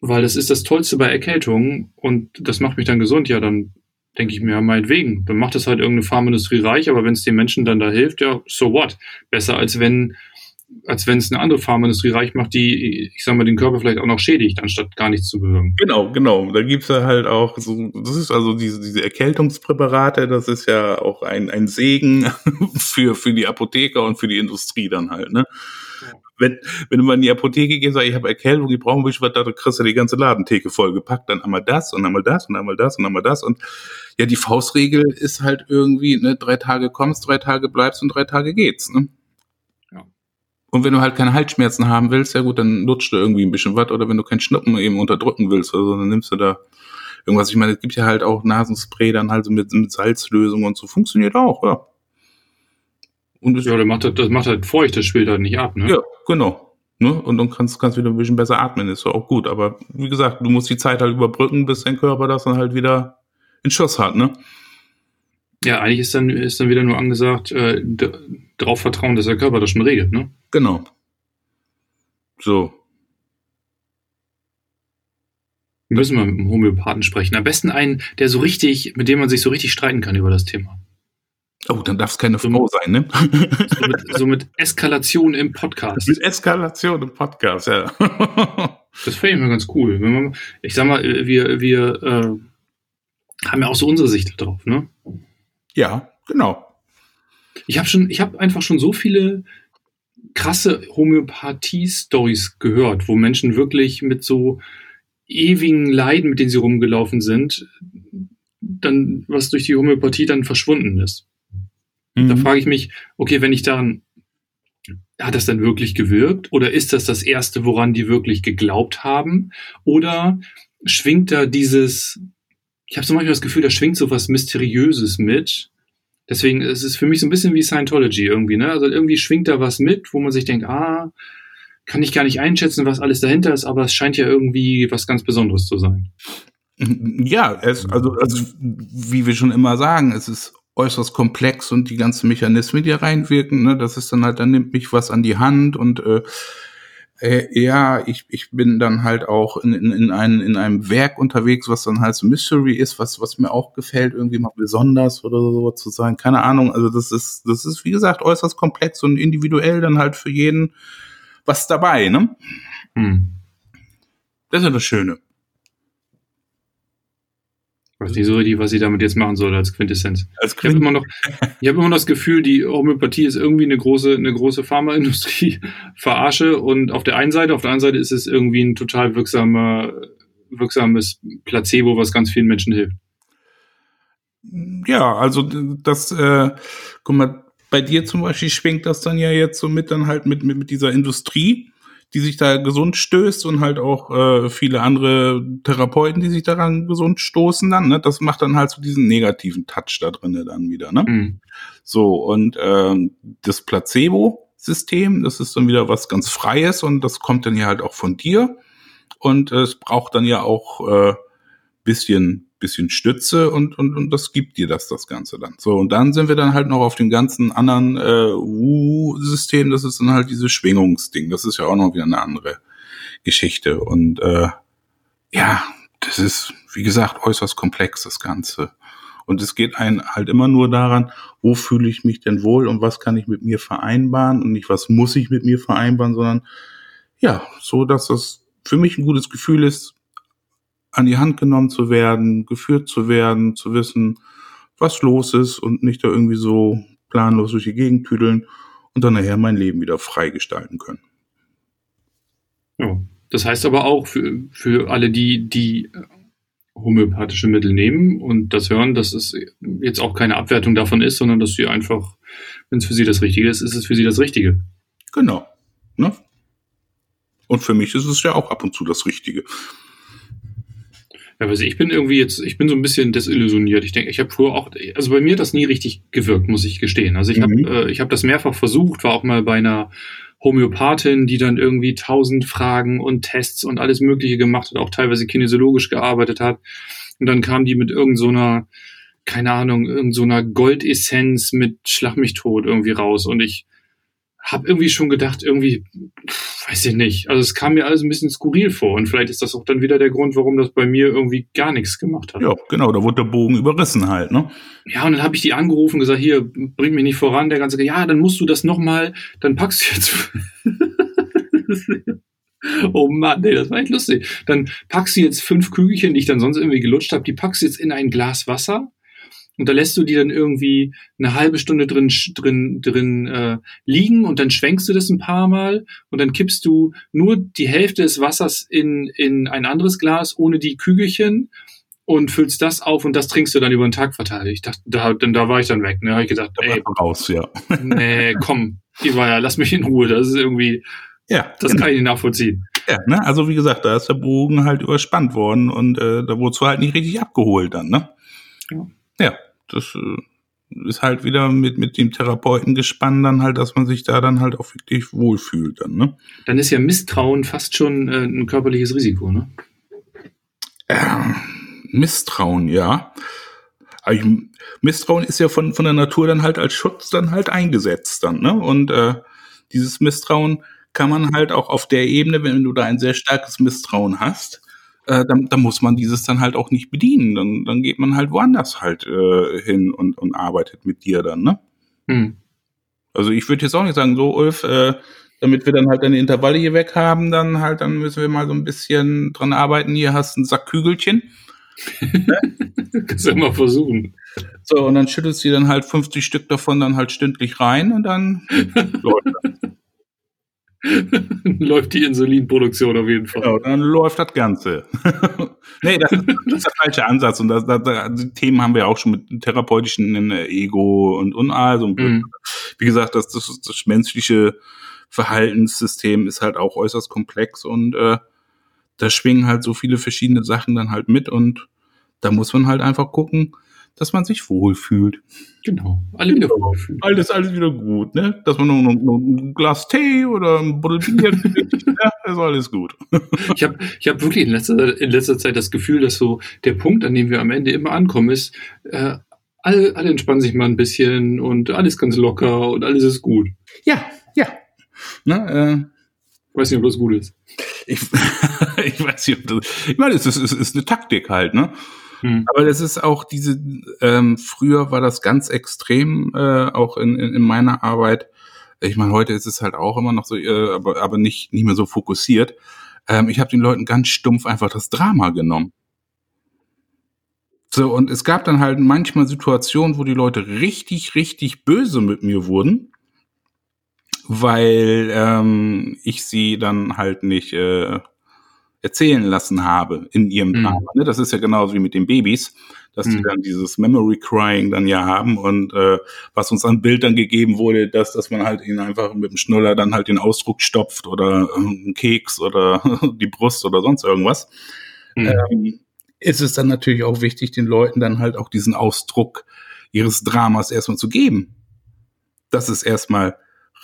[0.00, 3.72] weil das ist das Tollste bei Erkältungen und das macht mich dann gesund, ja, dann
[4.16, 5.24] denke ich mir, ja, meinetwegen.
[5.24, 8.20] Dann macht es halt irgendeine Pharmaindustrie reich, aber wenn es den Menschen dann da hilft,
[8.20, 8.98] ja, so what?
[9.30, 10.16] Besser als wenn
[10.86, 13.98] als wenn es eine andere Pharmaindustrie reich macht, die, ich sag mal, den Körper vielleicht
[13.98, 15.74] auch noch schädigt, anstatt gar nichts zu bewirken.
[15.78, 16.50] Genau, genau.
[16.52, 21.00] Da gibt's ja halt auch so, das ist also diese, diese Erkältungspräparate, das ist ja
[21.00, 22.30] auch ein, ein Segen
[22.78, 25.44] für, für die Apotheker und für die Industrie dann halt, ne?
[26.40, 29.02] Wenn, wenn du mal in die Apotheke gehst, sagst, ich habe Erkältung, ich brauche ein
[29.02, 32.48] bisschen was, da kriegst du die ganze Ladentheke vollgepackt, dann einmal das und einmal das
[32.48, 33.58] und einmal das und einmal das und
[34.18, 38.22] ja, die Faustregel ist halt irgendwie, ne, drei Tage kommst, drei Tage bleibst und drei
[38.22, 39.08] Tage geht's, ne?
[40.70, 43.50] Und wenn du halt keine Halsschmerzen haben willst, ja gut, dann lutscht du irgendwie ein
[43.50, 43.90] bisschen was.
[43.90, 46.58] Oder wenn du keinen Schnuppen eben unterdrücken willst, also dann nimmst du da
[47.26, 47.48] irgendwas.
[47.50, 50.76] Ich meine, es gibt ja halt auch Nasenspray dann halt so mit, mit Salzlösung und
[50.76, 50.86] so.
[50.86, 51.80] Funktioniert auch, ja.
[53.40, 55.88] Und Ja, das macht, halt- das macht halt feucht, das schwillt halt nicht ab, ne?
[55.88, 56.74] ja, genau.
[56.98, 57.12] Ne?
[57.14, 59.46] Und dann kannst kannst wieder ein bisschen besser atmen, ist ja auch gut.
[59.46, 62.74] Aber wie gesagt, du musst die Zeit halt überbrücken, bis dein Körper das dann halt
[62.74, 63.18] wieder
[63.62, 64.32] in Schuss hat, ne?
[65.64, 67.82] Ja, eigentlich ist dann, ist dann wieder nur angesagt, äh,
[68.58, 70.30] darauf vertrauen, dass der Körper das schon regelt, ne?
[70.50, 70.84] Genau.
[72.40, 72.72] So.
[75.88, 77.34] Wir müssen mal mit einem Homöopathen sprechen.
[77.34, 80.30] Am besten einen, der so richtig, mit dem man sich so richtig streiten kann über
[80.30, 80.78] das Thema.
[81.68, 83.08] Oh, dann darf es keine Frau sein, ne?
[83.68, 86.08] So mit, so mit Eskalation im Podcast.
[86.08, 87.92] Mit Eskalation im Podcast, ja.
[89.04, 89.98] Das fände ich mal ganz cool.
[90.00, 94.88] Man, ich sag mal, wir, wir äh, haben ja auch so unsere Sicht darauf, ne?
[95.78, 96.64] Ja, genau.
[97.66, 99.44] Ich habe schon, ich habe einfach schon so viele
[100.34, 104.60] krasse Homöopathie-Stories gehört, wo Menschen wirklich mit so
[105.26, 107.68] ewigen Leiden, mit denen sie rumgelaufen sind,
[108.60, 111.26] dann was durch die Homöopathie dann verschwunden ist.
[112.14, 112.38] Da Mhm.
[112.38, 114.02] frage ich mich, okay, wenn ich daran,
[115.20, 116.52] hat das dann wirklich gewirkt?
[116.52, 119.50] Oder ist das das Erste, woran die wirklich geglaubt haben?
[119.84, 120.40] Oder
[120.84, 122.20] schwingt da dieses,
[122.88, 125.70] ich habe so manchmal das Gefühl, da schwingt so was Mysteriöses mit.
[126.28, 128.70] Deswegen es ist es für mich so ein bisschen wie Scientology irgendwie, ne?
[128.70, 131.12] Also irgendwie schwingt da was mit, wo man sich denkt, ah,
[131.86, 135.06] kann ich gar nicht einschätzen, was alles dahinter ist, aber es scheint ja irgendwie was
[135.06, 136.10] ganz Besonderes zu sein.
[136.78, 141.96] Ja, es, also, also, wie wir schon immer sagen, es ist äußerst komplex und die
[141.96, 145.38] ganzen Mechanismen, die reinwirken, ne, das ist dann halt, dann nimmt mich was an die
[145.38, 146.22] Hand und äh,
[147.20, 151.18] äh, ja, ich, ich bin dann halt auch in, in, in, einem, in einem Werk
[151.18, 155.24] unterwegs, was dann halt so Mystery ist, was, was mir auch gefällt, irgendwie mal besonders
[155.24, 156.16] oder so zu sein.
[156.16, 156.72] Keine Ahnung.
[156.72, 160.74] Also das ist, das ist, wie gesagt, äußerst komplex und individuell dann halt für jeden
[161.44, 162.36] was dabei, ne?
[162.94, 163.32] Hm.
[164.50, 165.18] Das ist ja das Schöne.
[168.00, 170.28] Ich weiß nicht so richtig, was sie damit jetzt machen soll als Quintessenz.
[170.36, 171.04] Als Ich habe immer noch,
[171.60, 175.60] ich habe immer noch das Gefühl, die Homöopathie ist irgendwie eine große, eine große Pharmaindustrie
[175.96, 179.16] verarsche und auf der einen Seite, auf der anderen Seite ist es irgendwie ein total
[179.16, 179.92] wirksamer,
[180.48, 182.94] wirksames Placebo, was ganz vielen Menschen hilft.
[184.86, 186.50] Ja, also das, äh,
[187.02, 190.24] guck mal, bei dir zum Beispiel schwingt das dann ja jetzt so mit dann halt
[190.24, 191.72] mit, mit, mit dieser Industrie,
[192.14, 196.86] die sich da gesund stößt und halt auch äh, viele andere Therapeuten, die sich daran
[196.86, 198.00] gesund stoßen dann, ne?
[198.00, 201.04] Das macht dann halt so diesen negativen Touch da drinne dann wieder, ne?
[201.06, 201.40] Hm.
[201.84, 205.22] So, und ähm, das Placebo, System.
[205.22, 208.16] Das ist dann wieder was ganz Freies und das kommt dann ja halt auch von
[208.16, 208.58] dir.
[209.18, 211.14] Und äh, es braucht dann ja auch äh,
[211.84, 215.54] bisschen bisschen Stütze und, und, und das gibt dir das, das Ganze dann.
[215.58, 219.84] So, und dann sind wir dann halt noch auf dem ganzen anderen äh, Wu-System, das
[219.84, 221.30] ist dann halt dieses Schwingungsding.
[221.30, 222.58] Das ist ja auch noch wieder eine andere
[223.24, 223.80] Geschichte.
[223.80, 224.48] Und äh,
[225.32, 225.62] ja,
[226.00, 228.72] das ist, wie gesagt, äußerst komplex, das Ganze.
[229.26, 232.80] Und es geht ein halt immer nur daran, wo fühle ich mich denn wohl und
[232.80, 236.46] was kann ich mit mir vereinbaren und nicht, was muss ich mit mir vereinbaren, sondern
[237.18, 239.94] ja, so, dass das für mich ein gutes Gefühl ist,
[240.90, 244.18] an die Hand genommen zu werden, geführt zu werden, zu wissen,
[244.78, 248.46] was los ist und nicht da irgendwie so planlos durch die Gegend tüdeln
[248.94, 251.00] und dann nachher mein Leben wieder frei gestalten können.
[252.78, 255.90] Ja, das heißt aber auch für, für alle, die, die
[256.74, 259.34] homöopathische Mittel nehmen und das hören, dass es
[259.80, 262.16] jetzt auch keine Abwertung davon ist, sondern dass sie einfach,
[262.70, 264.60] wenn es für sie das Richtige ist, ist es für sie das Richtige.
[265.12, 265.46] Genau.
[265.96, 266.12] Ne?
[267.48, 269.42] Und für mich ist es ja auch ab und zu das Richtige.
[271.40, 273.84] Ja, also ich bin irgendwie jetzt, ich bin so ein bisschen desillusioniert.
[273.84, 276.64] Ich denke, ich habe früher auch, also bei mir hat das nie richtig gewirkt, muss
[276.64, 277.16] ich gestehen.
[277.16, 277.66] Also ich mhm.
[277.66, 279.90] habe äh, ich hab das mehrfach versucht, war auch mal bei einer
[280.42, 285.26] Homöopathin, die dann irgendwie tausend Fragen und Tests und alles Mögliche gemacht hat, auch teilweise
[285.26, 286.58] kinesiologisch gearbeitet hat.
[287.18, 288.78] Und dann kam die mit irgendeiner, so
[289.24, 293.26] keine Ahnung, irgendeiner so Goldessenz mit Schlag mich tot irgendwie raus.
[293.26, 293.66] Und ich
[294.40, 295.84] habe irgendwie schon gedacht, irgendwie,
[296.68, 297.30] weiß ich nicht.
[297.30, 299.80] Also es kam mir alles ein bisschen skurril vor und vielleicht ist das auch dann
[299.80, 302.42] wieder der Grund, warum das bei mir irgendwie gar nichts gemacht hat.
[302.42, 304.50] Ja, genau, da wurde der Bogen überrissen halt, ne?
[304.84, 307.58] Ja, und dann habe ich die angerufen und gesagt, hier, bring mich nicht voran, der
[307.58, 310.32] ganze, ja, dann musst du das nochmal, dann packst du jetzt.
[312.92, 314.44] oh Mann, nee, das war echt lustig.
[314.46, 317.62] Dann packst du jetzt fünf Kügelchen, die ich dann sonst irgendwie gelutscht habe, die packst
[317.62, 318.92] du jetzt in ein Glas Wasser
[319.58, 324.24] und da lässt du die dann irgendwie eine halbe Stunde drin drin drin äh, liegen
[324.24, 328.02] und dann schwenkst du das ein paar Mal und dann kippst du nur die Hälfte
[328.02, 331.50] des Wassers in in ein anderes Glas ohne die Kügelchen
[332.08, 334.48] und füllst das auf und das trinkst du dann über den Tag verteilt.
[334.48, 336.02] Ich dachte, da, dann, da war ich dann weg.
[336.02, 337.46] Ne, habe ich gedacht, ey, raus, ja.
[337.82, 340.08] nee, komm, ja, lass mich in Ruhe.
[340.08, 340.82] Das ist irgendwie,
[341.28, 341.82] ja, das genau.
[341.82, 342.64] kann ich nicht nachvollziehen.
[342.88, 343.22] Ja, ne?
[343.26, 346.66] Also wie gesagt, da ist der Bogen halt überspannt worden und äh, da wurdest du
[346.66, 348.08] halt nicht richtig abgeholt dann, ne?
[348.70, 348.86] Ja.
[349.20, 349.34] Ja,
[349.68, 354.02] das äh, ist halt wieder mit, mit dem Therapeuten gespannt dann halt, dass man sich
[354.02, 356.16] da dann halt auch wirklich wohlfühlt dann, ne?
[356.46, 359.48] Dann ist ja Misstrauen fast schon äh, ein körperliches Risiko, ne?
[360.88, 360.96] Äh,
[361.90, 363.12] Misstrauen, ja.
[364.02, 364.26] Also,
[364.80, 368.40] Misstrauen ist ja von, von der Natur dann halt als Schutz dann halt eingesetzt dann,
[368.40, 368.52] ne?
[368.52, 369.14] Und äh,
[369.72, 373.58] dieses Misstrauen kann man halt auch auf der Ebene, wenn du da ein sehr starkes
[373.58, 374.62] Misstrauen hast,
[375.08, 377.34] äh, dann, dann muss man dieses dann halt auch nicht bedienen.
[377.34, 381.42] Dann, dann geht man halt woanders halt äh, hin und, und arbeitet mit dir dann,
[381.42, 381.58] ne?
[382.08, 382.36] Hm.
[383.14, 384.94] Also ich würde jetzt auch nicht sagen, so Ulf, äh,
[385.40, 388.46] damit wir dann halt deine Intervalle hier weg haben, dann halt, dann müssen wir mal
[388.46, 389.94] so ein bisschen dran arbeiten.
[389.94, 391.22] Hier hast du ein Sack Kügelchen.
[393.06, 394.14] Kannst du immer versuchen.
[394.62, 398.02] So, und dann schüttelst du dann halt 50 Stück davon dann halt stündlich rein und
[398.02, 398.46] dann
[399.02, 399.70] läuft das.
[401.58, 403.42] läuft die Insulinproduktion auf jeden Fall.
[403.42, 404.86] Genau, dann läuft das Ganze.
[405.82, 407.40] nee, das ist, das ist, der falsche Ansatz.
[407.40, 411.34] Und das, das, das, die Themen haben wir auch schon mit therapeutischen äh, Ego und,
[411.34, 411.88] und also.
[411.88, 412.24] Mhm.
[412.78, 414.54] Wie gesagt, das, das, das menschliche
[415.08, 418.18] Verhaltenssystem ist halt auch äußerst komplex und äh,
[418.98, 421.68] da schwingen halt so viele verschiedene Sachen dann halt mit und
[422.20, 423.52] da muss man halt einfach gucken,
[424.00, 425.20] dass man sich wohlfühlt.
[425.64, 426.68] Genau, alle wieder genau.
[426.68, 427.00] wohlfühlen.
[427.02, 428.40] Alles, alles wieder gut, ne?
[428.44, 432.96] Dass man noch, noch ein Glas Tee oder ein Bottle Bier ja, ist alles gut.
[433.54, 436.74] ich habe ich hab wirklich in letzter, in letzter Zeit das Gefühl, dass so der
[436.74, 439.18] Punkt, an dem wir am Ende immer ankommen, ist, äh,
[439.62, 443.48] alle, alle entspannen sich mal ein bisschen und alles ganz locker und alles ist gut.
[443.84, 444.46] Ja, ja.
[445.24, 445.84] Na, äh,
[446.54, 447.34] weiß nicht, ob das gut ist.
[447.86, 448.00] Ich,
[448.84, 449.88] ich weiß nicht, ob das.
[449.88, 451.72] Ich meine, es ist, es ist eine Taktik halt, ne?
[452.20, 452.44] Hm.
[452.48, 453.60] Aber das ist auch diese,
[454.00, 458.28] ähm, früher war das ganz extrem, äh, auch in, in, in meiner Arbeit.
[458.80, 461.64] Ich meine, heute ist es halt auch immer noch so, äh, aber, aber nicht, nicht
[461.64, 462.54] mehr so fokussiert.
[463.08, 465.72] Ähm, ich habe den Leuten ganz stumpf einfach das Drama genommen.
[467.70, 472.22] So, und es gab dann halt manchmal Situationen, wo die Leute richtig, richtig böse mit
[472.22, 472.92] mir wurden,
[474.26, 478.00] weil ähm, ich sie dann halt nicht äh,
[478.82, 480.62] erzählen lassen habe in ihrem mhm.
[480.62, 480.90] Drama.
[480.94, 481.04] Ne?
[481.04, 482.54] Das ist ja genauso wie mit den Babys,
[482.94, 483.16] dass mhm.
[483.16, 485.98] die dann dieses Memory Crying dann ja haben und äh,
[486.34, 489.74] was uns an Bildern gegeben wurde, dass, dass man halt ihnen einfach mit dem Schnuller
[489.74, 492.82] dann halt den Ausdruck stopft oder äh, einen Keks oder
[493.20, 494.48] die Brust oder sonst irgendwas.
[495.16, 495.26] Mhm.
[495.26, 495.80] Ähm,
[496.20, 499.44] ist es dann natürlich auch wichtig, den Leuten dann halt auch diesen Ausdruck
[499.92, 501.54] ihres Dramas erstmal zu geben.
[502.50, 503.36] Dass es erstmal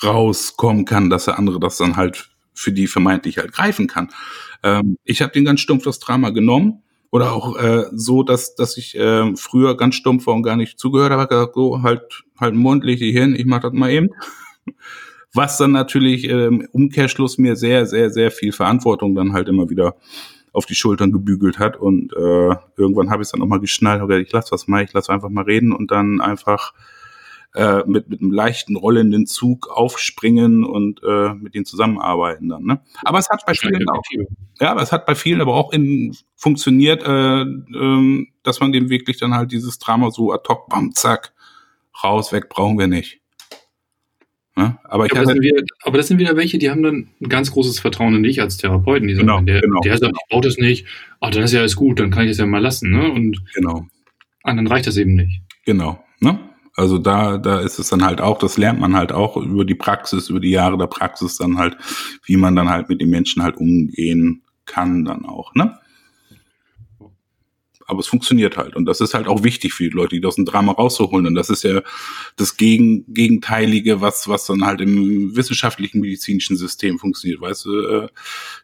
[0.03, 4.09] rauskommen kann, dass der andere das dann halt für die vermeintlich halt greifen kann.
[4.63, 8.77] Ähm, ich habe den ganz stumpf das Drama genommen oder auch äh, so, dass dass
[8.77, 12.55] ich äh, früher ganz stumpf war und gar nicht zugehört habe, gesagt, so halt halt
[12.55, 14.09] Mund, leg hin, ich mach das mal eben.
[15.33, 19.97] Was dann natürlich ähm, Umkehrschluss mir sehr, sehr, sehr viel Verantwortung dann halt immer wieder
[20.53, 21.77] auf die Schultern gebügelt hat.
[21.77, 24.85] Und äh, irgendwann habe ich es dann auch mal geschnallt, okay, ich lass was mal,
[24.85, 26.73] ich lass einfach mal reden und dann einfach
[27.55, 32.65] äh, mit, mit einem leichten rollenden Zug aufspringen und äh, mit denen zusammenarbeiten dann.
[32.65, 32.81] Ne?
[33.05, 34.03] Aber es hat bei vielen auch,
[34.61, 38.91] ja, aber es hat bei vielen aber auch in, funktioniert, äh, äh, dass man dem
[38.91, 41.33] wirklich dann halt dieses Drama so ad hoc, bam, zack,
[42.03, 43.21] raus, weg, brauchen wir nicht.
[44.57, 44.79] Ne?
[44.85, 47.81] Aber, aber, das wieder, aber, das sind wieder welche, die haben dann ein ganz großes
[47.81, 49.09] Vertrauen in dich als Therapeuten.
[49.09, 50.87] Die sagen, genau, der, genau, der sagt, ich brauche das nicht,
[51.21, 52.91] ach, dann ist ja alles gut, dann kann ich das ja mal lassen.
[52.91, 53.11] Ne?
[53.11, 53.87] Und genau.
[54.45, 55.43] anderen reicht das eben nicht.
[55.65, 56.05] Genau.
[56.21, 56.39] Ne?
[56.77, 59.77] Also da, da ist es dann halt auch, das lernt man halt auch über die
[59.77, 61.77] Praxis, über die Jahre der Praxis dann halt,
[62.25, 65.55] wie man dann halt mit den Menschen halt umgehen kann dann auch.
[65.55, 65.79] Ne?
[67.87, 68.77] aber es funktioniert halt.
[68.77, 71.27] Und das ist halt auch wichtig für die Leute, die aus dem Drama rauszuholen.
[71.27, 71.83] Und das ist ja
[72.37, 77.41] das Gegen Gegenteilige, was, was dann halt im wissenschaftlichen medizinischen System funktioniert.
[77.41, 78.09] Weißt du, äh,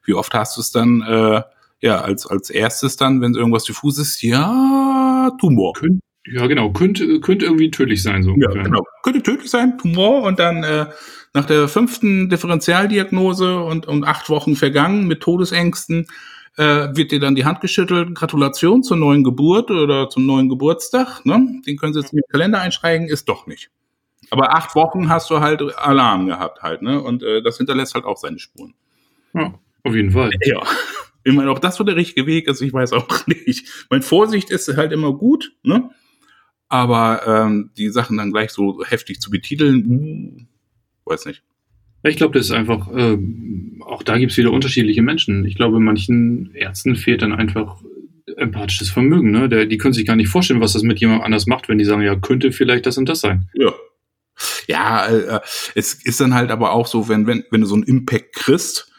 [0.04, 1.42] wie oft hast du es dann, äh,
[1.80, 5.72] ja, als, als erstes dann, wenn irgendwas diffus ist, ja, Tumor.
[5.74, 6.00] Könnt,
[6.32, 8.34] ja, genau, könnte, könnte irgendwie tödlich sein, so.
[8.36, 8.82] Ja, genau.
[9.02, 10.86] Könnte tödlich sein, Tumor und dann, äh,
[11.32, 16.06] nach der fünften Differentialdiagnose und, und acht Wochen vergangen mit Todesängsten,
[16.56, 18.14] äh, wird dir dann die Hand geschüttelt.
[18.14, 21.24] Gratulation zur neuen Geburt oder zum neuen Geburtstag.
[21.24, 21.62] Ne?
[21.66, 23.70] Den können Sie jetzt in den Kalender einschreiben, ist doch nicht.
[24.30, 27.02] Aber acht Wochen hast du halt Alarm gehabt halt, ne?
[27.02, 28.74] Und äh, das hinterlässt halt auch seine Spuren.
[29.32, 30.30] Ja, auf jeden Fall.
[30.44, 30.62] Ja.
[31.24, 33.86] Ich meine, ob das so der richtige Weg ist, ich weiß auch nicht.
[33.90, 35.90] Mein Vorsicht ist halt immer gut, ne?
[36.70, 40.46] Aber ähm, die Sachen dann gleich so heftig zu betiteln, hm,
[41.04, 41.42] weiß nicht.
[42.04, 43.18] Ich glaube, das ist einfach, äh,
[43.80, 45.44] auch da gibt es wieder unterschiedliche Menschen.
[45.44, 47.82] Ich glaube, manchen Ärzten fehlt dann einfach
[48.36, 49.32] empathisches Vermögen.
[49.32, 49.48] Ne?
[49.48, 51.84] Der, die können sich gar nicht vorstellen, was das mit jemand anders macht, wenn die
[51.84, 53.50] sagen, ja, könnte vielleicht das und das sein.
[53.54, 53.74] Ja.
[54.66, 55.40] Ja, äh,
[55.74, 58.89] es ist dann halt aber auch so, wenn, wenn, wenn du so einen Impact kriegst,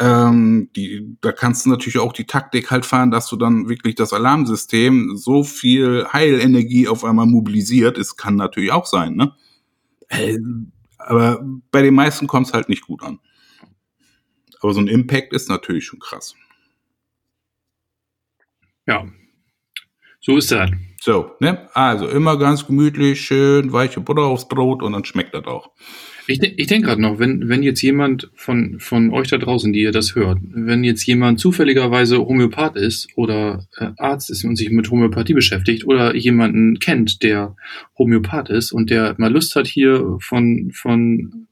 [0.00, 3.94] ähm, die, da kannst du natürlich auch die Taktik halt fahren, dass du dann wirklich
[3.94, 7.98] das Alarmsystem so viel Heilenergie auf einmal mobilisiert.
[7.98, 9.34] Es kann natürlich auch sein, ne?
[10.08, 10.38] Äh,
[10.98, 13.20] aber bei den meisten kommt es halt nicht gut an.
[14.60, 16.34] Aber so ein Impact ist natürlich schon krass.
[18.86, 19.06] Ja,
[20.20, 20.70] so ist das.
[21.00, 21.68] So, ne?
[21.74, 25.70] Also immer ganz gemütlich, schön weiche Butter aufs Brot und dann schmeckt das auch.
[26.26, 29.80] Ich, ich denke gerade noch, wenn, wenn jetzt jemand von, von euch da draußen, die
[29.80, 34.70] ihr das hört, wenn jetzt jemand zufälligerweise Homöopath ist oder äh, Arzt ist und sich
[34.70, 37.56] mit Homöopathie beschäftigt oder jemanden kennt, der
[37.98, 41.46] Homöopath ist und der mal Lust hat, hier von, von,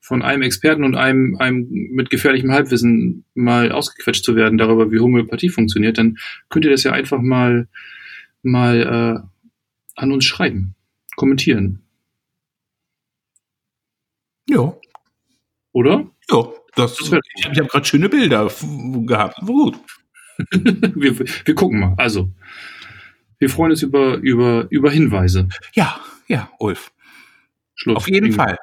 [0.00, 5.00] von einem Experten und einem, einem mit gefährlichem Halbwissen mal ausgequetscht zu werden darüber, wie
[5.00, 6.18] Homöopathie funktioniert, dann
[6.48, 7.68] könnt ihr das ja einfach mal,
[8.42, 9.28] mal äh,
[9.96, 10.74] an uns schreiben,
[11.16, 11.82] kommentieren.
[14.48, 14.74] Ja.
[15.72, 16.06] Oder?
[16.30, 18.50] Ja, das, das ich habe hab gerade schöne Bilder
[19.06, 19.40] gehabt.
[19.44, 19.78] Gut.
[20.50, 21.94] wir, wir gucken mal.
[21.96, 22.30] Also,
[23.38, 25.48] wir freuen uns über, über, über Hinweise.
[25.74, 26.92] Ja, ja, Ulf.
[27.74, 27.96] Schluss.
[27.96, 28.56] Auf jeden Fall.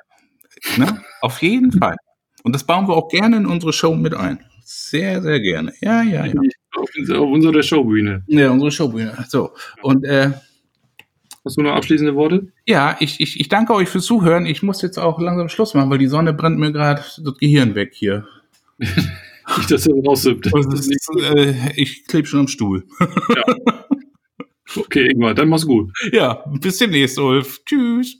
[0.77, 1.01] Ne?
[1.21, 1.95] Auf jeden Fall.
[2.43, 4.39] Und das bauen wir auch gerne in unsere Show mit ein.
[4.63, 5.73] Sehr, sehr gerne.
[5.81, 6.33] Ja, ja, ja.
[6.75, 8.23] Auf, auf unserer Showbühne.
[8.27, 9.25] Ja, unsere Showbühne.
[9.27, 9.53] So.
[9.81, 10.31] Und äh,
[11.45, 12.51] Hast du noch abschließende Worte?
[12.65, 14.47] Ja, ich, ich, ich danke euch fürs Zuhören.
[14.47, 17.75] Ich muss jetzt auch langsam Schluss machen, weil die Sonne brennt mir gerade das Gehirn
[17.75, 18.27] weg hier.
[18.79, 20.47] Nicht, dass er raussippt.
[20.47, 22.85] Äh, ich klebe schon am Stuhl.
[22.99, 23.55] ja.
[24.77, 25.93] Okay, Ingmar, dann mach's gut.
[26.11, 27.63] Ja, bis demnächst, Ulf.
[27.63, 28.19] Tschüss.